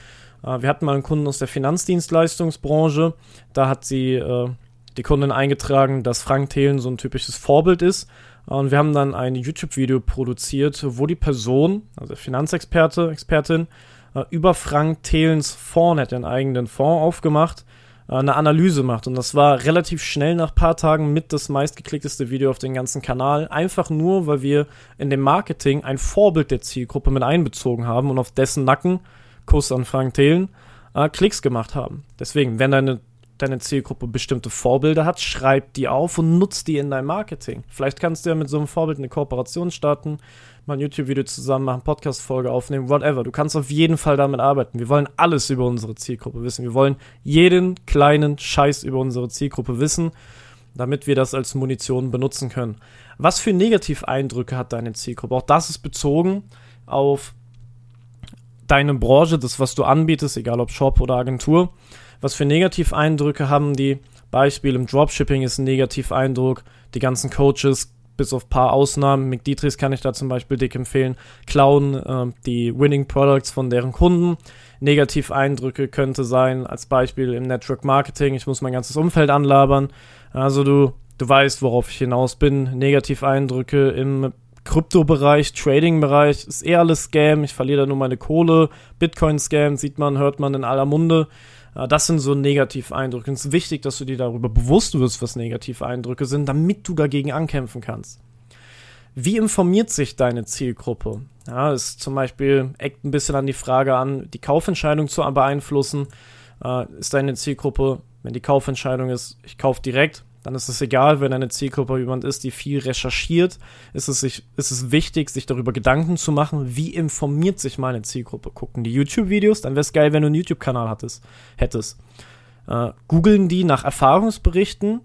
Äh, 0.45 0.63
wir 0.63 0.69
hatten 0.69 0.87
mal 0.87 0.95
einen 0.95 1.03
Kunden 1.03 1.27
aus 1.27 1.39
der 1.39 1.49
Finanzdienstleistungsbranche. 1.49 3.15
Da 3.53 3.69
hat 3.69 3.85
sie 3.85 4.15
äh, 4.15 4.49
die 4.97 5.03
Kundin 5.03 5.33
eingetragen, 5.33 6.05
dass 6.05 6.23
Frank 6.23 6.51
Thelen 6.51 6.79
so 6.79 6.91
ein 6.91 6.97
typisches 6.97 7.37
Vorbild 7.37 7.83
ist. 7.83 8.09
Und 8.47 8.71
wir 8.71 8.79
haben 8.79 8.95
dann 8.95 9.15
ein 9.15 9.35
YouTube-Video 9.35 10.01
produziert, 10.01 10.81
wo 10.85 11.07
die 11.07 11.17
Person, 11.17 11.83
also 11.97 12.15
Finanzexperte, 12.15 13.11
Expertin, 13.11 13.67
äh, 14.15 14.25
über 14.31 14.55
Frank 14.55 15.03
Thelens 15.03 15.53
Fonds, 15.53 16.01
hat 16.01 16.13
einen 16.13 16.25
eigenen 16.25 16.69
Fonds 16.69 17.03
aufgemacht, 17.03 17.61
äh, 17.61 17.80
eine 18.19 18.37
Analyse 18.37 18.83
macht. 18.83 19.07
Und 19.07 19.15
das 19.15 19.35
war 19.35 19.65
relativ 19.65 20.03
schnell 20.03 20.35
nach 20.35 20.55
paar 20.55 20.77
Tagen 20.77 21.13
mit 21.13 21.33
das 21.33 21.49
meistgeklickteste 21.49 22.31
Video 22.31 22.51
auf 22.51 22.59
den 22.59 22.75
ganzen 22.75 23.03
Kanal. 23.03 23.49
Einfach 23.49 23.91
nur, 23.91 24.27
weil 24.27 24.43
wir 24.43 24.67
in 24.99 25.11
dem 25.11 25.21
Marketing 25.21 25.85
ein 25.85 25.99
Vorbild 25.99 26.51
der 26.51 26.61
Zielgruppe 26.61 27.11
mit 27.11 27.23
einbezogen 27.23 27.87
haben 27.87 28.11
und 28.11 28.19
auf 28.19 28.33
dessen 28.33 28.65
Nacken, 28.65 29.01
Kuss 29.47 29.73
an 29.73 29.85
Frank 29.85 30.15
Thelen, 30.15 30.49
äh, 30.95 31.09
Klicks 31.09 31.41
gemacht 31.43 31.75
haben. 31.75 32.05
Deswegen, 32.19 32.59
wenn 32.59 32.73
deine 32.73 33.01
deine 33.43 33.59
Zielgruppe 33.59 34.07
bestimmte 34.07 34.51
Vorbilder 34.51 35.05
hat, 35.05 35.21
schreib 35.21 35.75
die 35.75 35.89
auf 35.89 36.19
und 36.19 36.39
nutz 36.39 36.65
die 36.65 36.79
in 36.79 36.91
dein 36.91 37.05
Marketing. 37.05 37.65
Vielleicht 37.69 38.01
kannst 38.01 38.25
du 38.25 38.31
ja 38.31 38.35
mit 38.35 38.49
so 38.49 38.59
einem 38.59 38.67
Vorbild 38.67 38.99
eine 38.99 39.09
Kooperation 39.09 39.71
starten, 39.71 40.19
mal 40.67 40.75
ein 40.75 40.81
YouTube-Video 40.81 41.25
zusammen 41.25 41.65
machen, 41.65 41.83
Podcast-Folge 41.83 42.51
aufnehmen, 42.51 42.89
whatever. 42.89 43.23
Du 43.23 43.31
kannst 43.31 43.57
auf 43.57 43.71
jeden 43.71 43.97
Fall 43.97 44.17
damit 44.17 44.41
arbeiten. 44.41 44.79
Wir 44.79 44.89
wollen 44.89 45.09
alles 45.17 45.51
über 45.51 45.67
unsere 45.67 45.95
Zielgruppe 45.95 46.43
wissen. 46.43 46.65
Wir 46.65 46.75
wollen 46.75 46.97
jeden 47.25 47.75
kleinen 47.87 48.39
Scheiß 48.39 48.85
über 48.85 48.99
unsere 48.99 49.29
Zielgruppe 49.29 49.81
wissen, 49.81 50.13
damit 50.75 51.07
wir 51.07 51.15
das 51.15 51.35
als 51.35 51.55
Munition 51.55 52.11
benutzen 52.11 52.49
können. 52.49 52.77
Was 53.19 53.41
für 53.41 53.53
Negativeindrücke 53.53 54.57
hat 54.57 54.73
deine 54.73 54.93
Zielgruppe? 54.93 55.35
Auch 55.35 55.43
das 55.43 55.71
ist 55.71 55.79
bezogen 55.79 56.45
auf 56.87 57.35
deine 58.71 58.95
Branche, 58.95 59.39
das, 59.39 59.59
was 59.59 59.75
du 59.75 59.85
anbietest, 59.85 60.37
egal 60.37 60.61
ob 60.61 60.71
Shop 60.71 61.01
oder 61.01 61.17
Agentur. 61.17 61.71
Was 62.21 62.35
für 62.35 62.45
Negativeindrücke 62.45 63.49
haben 63.49 63.75
die? 63.75 63.99
Beispiel 64.31 64.75
im 64.75 64.87
Dropshipping 64.87 65.43
ist 65.43 65.59
ein 65.59 65.65
Negativeindruck. 65.65 66.63
Die 66.95 66.99
ganzen 66.99 67.31
Coaches, 67.31 67.93
bis 68.17 68.33
auf 68.33 68.49
paar 68.49 68.73
Ausnahmen, 68.73 69.29
McDietrichs 69.29 69.79
kann 69.79 69.93
ich 69.93 70.01
da 70.01 70.13
zum 70.13 70.29
Beispiel 70.29 70.57
dick 70.57 70.75
empfehlen, 70.75 71.17
klauen 71.47 71.95
äh, 71.95 72.27
die 72.47 72.79
Winning 72.79 73.07
Products 73.07 73.51
von 73.51 73.71
deren 73.71 73.93
Kunden. 73.93 74.37
Negativeindrücke 74.81 75.89
könnte 75.89 76.25
sein, 76.25 76.67
als 76.67 76.87
Beispiel 76.87 77.33
im 77.33 77.45
Network 77.45 77.85
Marketing, 77.85 78.35
ich 78.35 78.47
muss 78.47 78.63
mein 78.63 78.73
ganzes 78.73 78.97
Umfeld 78.97 79.31
anlabern. 79.31 79.89
Also 80.33 80.65
du, 80.65 80.93
du 81.19 81.29
weißt, 81.29 81.63
worauf 81.63 81.91
ich 81.91 81.99
hinaus 81.99 82.37
bin. 82.37 82.79
Negativeindrücke 82.79 83.89
im 83.91 84.33
Kryptobereich, 84.65 85.55
Trading-Bereich 85.55 86.47
ist 86.47 86.63
eher 86.63 86.81
alles 86.81 87.05
Scam. 87.05 87.45
Ich 87.45 87.55
verliere 87.55 87.81
da 87.81 87.87
nur 87.87 87.97
meine 87.97 88.17
Kohle. 88.17 88.69
Bitcoin-Scam 88.99 89.77
sieht 89.77 89.99
man, 89.99 90.19
hört 90.19 90.39
man 90.39 90.55
in 90.55 90.65
aller 90.65 90.85
Munde. 90.85 91.29
Äh, 91.75 91.89
das 91.89 92.07
sind 92.07 92.19
so 92.19 92.35
Negativeindrücke. 92.35 93.31
Es 93.33 93.47
ist 93.47 93.53
wichtig, 93.53 93.83
dass 93.83 93.99
du 93.99 94.05
dir 94.05 94.17
darüber 94.17 94.49
bewusst 94.49 94.99
wirst, 94.99 95.23
was 95.23 95.37
Negativeindrücke 95.37 96.27
sind, 96.27 96.47
damit 96.47 96.87
du 96.89 96.95
dagegen 96.95 97.33
ankämpfen 97.33 97.81
kannst. 97.81 98.21
Wie 99.15 99.37
informiert 99.37 99.91
sich 99.91 100.17
deine 100.17 100.45
Zielgruppe? 100.45 101.23
Ja, 101.47 101.73
ist 101.73 102.01
zum 102.01 102.15
Beispiel 102.15 102.71
eckt 102.79 103.05
ein 103.05 103.11
bisschen 103.11 103.35
an 103.35 103.47
die 103.47 103.53
Frage 103.53 103.97
an, 103.97 104.31
die 104.33 104.39
Kaufentscheidung 104.39 105.09
zu 105.09 105.23
beeinflussen. 105.23 106.07
Äh, 106.63 106.87
ist 106.99 107.13
deine 107.15 107.35
Zielgruppe, 107.35 108.03
wenn 108.23 108.33
die 108.33 108.41
Kaufentscheidung 108.41 109.11
ist, 109.11 109.39
ich 109.43 109.59
kaufe 109.59 109.83
direkt, 109.83 110.25
dann 110.43 110.55
ist 110.55 110.69
es 110.69 110.81
egal, 110.81 111.21
wenn 111.21 111.33
eine 111.33 111.49
Zielgruppe 111.49 111.99
jemand 111.99 112.25
ist, 112.25 112.45
die 112.45 112.51
viel 112.51 112.79
recherchiert, 112.79 113.59
ist 113.93 114.09
es, 114.09 114.21
sich, 114.21 114.45
ist 114.57 114.71
es 114.71 114.91
wichtig, 114.91 115.31
sich 115.31 115.47
darüber 115.47 115.73
Gedanken 115.73 116.17
zu 116.17 116.33
machen, 116.33 116.77
wie 116.77 116.95
informiert 116.95 117.59
sich 117.59 117.79
meine 117.79 118.03
Zielgruppe. 118.03 118.51
Gucken 118.51 118.85
die 118.85 118.93
YouTube-Videos, 118.93 119.61
dann 119.61 119.75
wäre 119.75 119.81
es 119.81 119.93
geil, 119.93 120.13
wenn 120.13 120.23
du 120.23 120.27
einen 120.27 120.35
YouTube-Kanal 120.37 120.89
hattest, 120.89 121.23
hättest. 121.57 121.99
Äh, 122.67 122.93
googeln 123.07 123.49
die 123.49 123.65
nach 123.65 123.85
Erfahrungsberichten, 123.85 125.03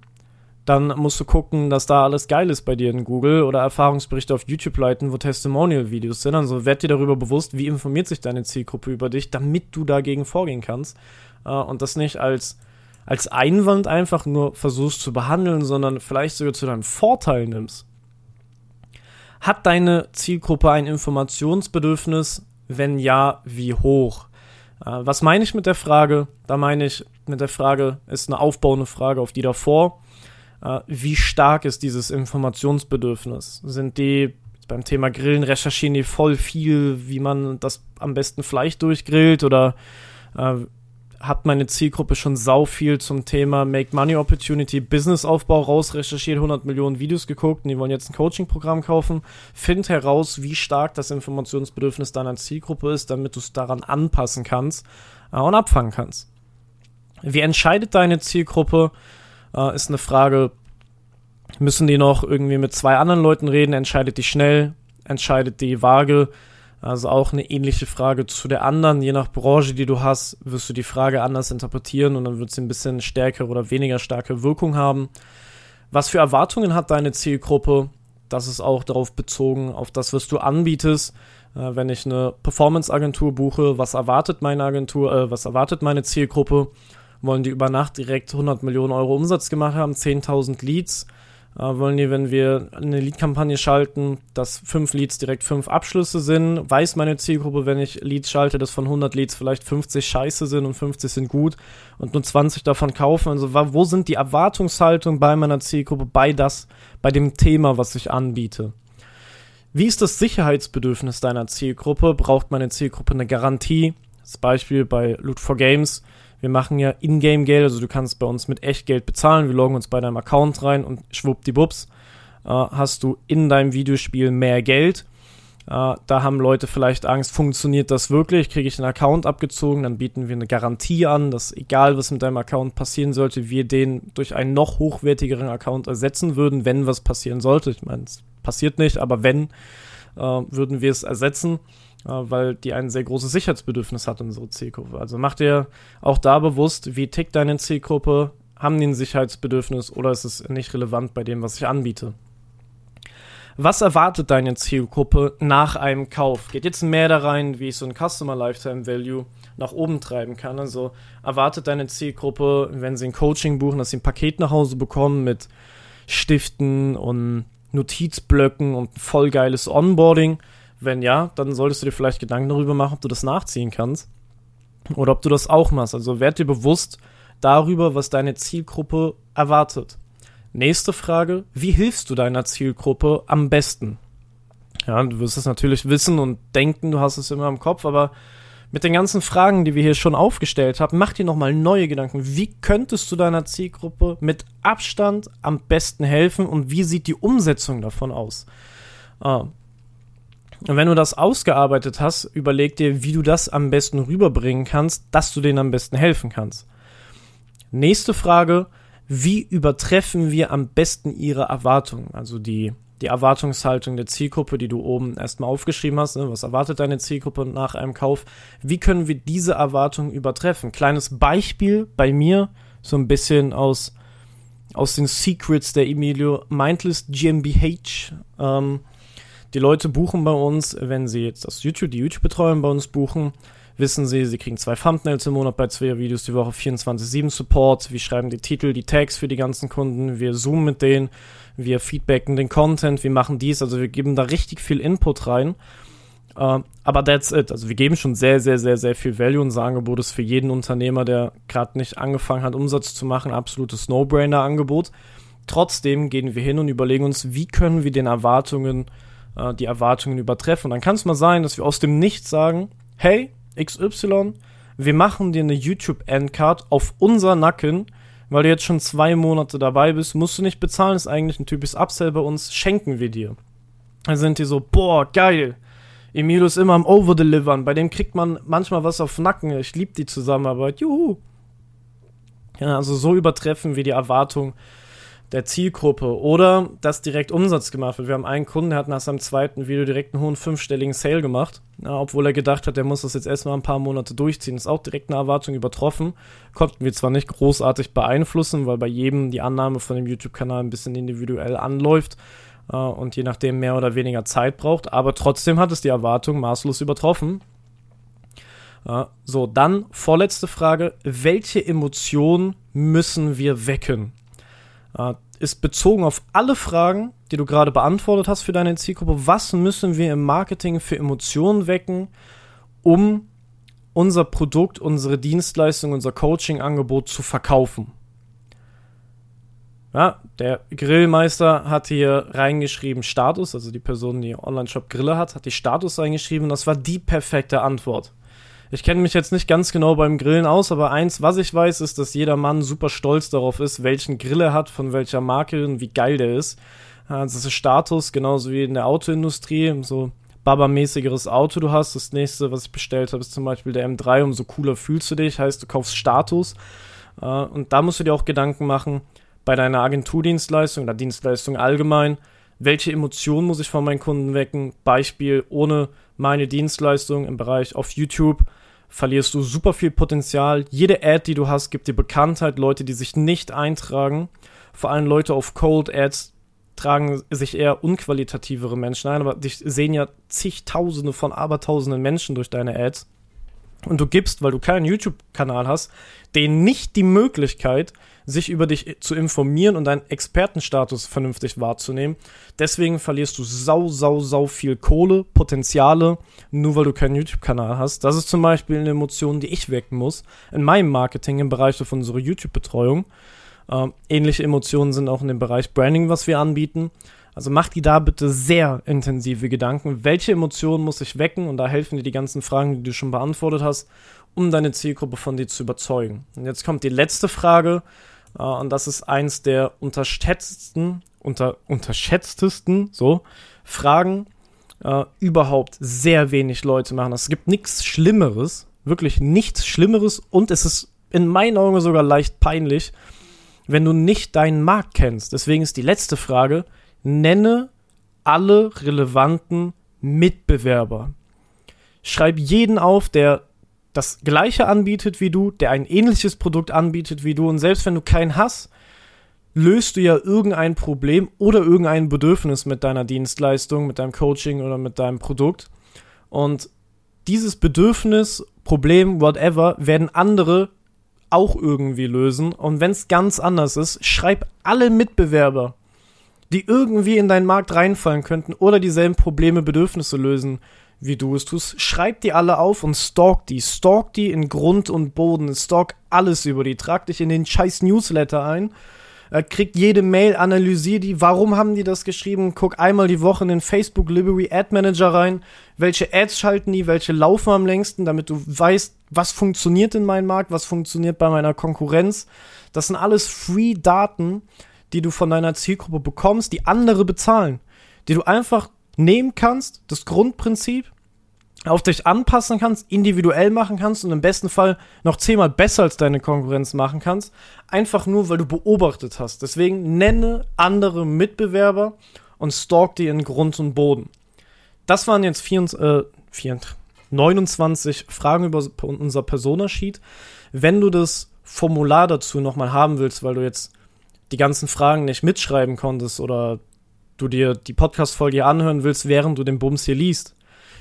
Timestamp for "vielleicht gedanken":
171.91-172.49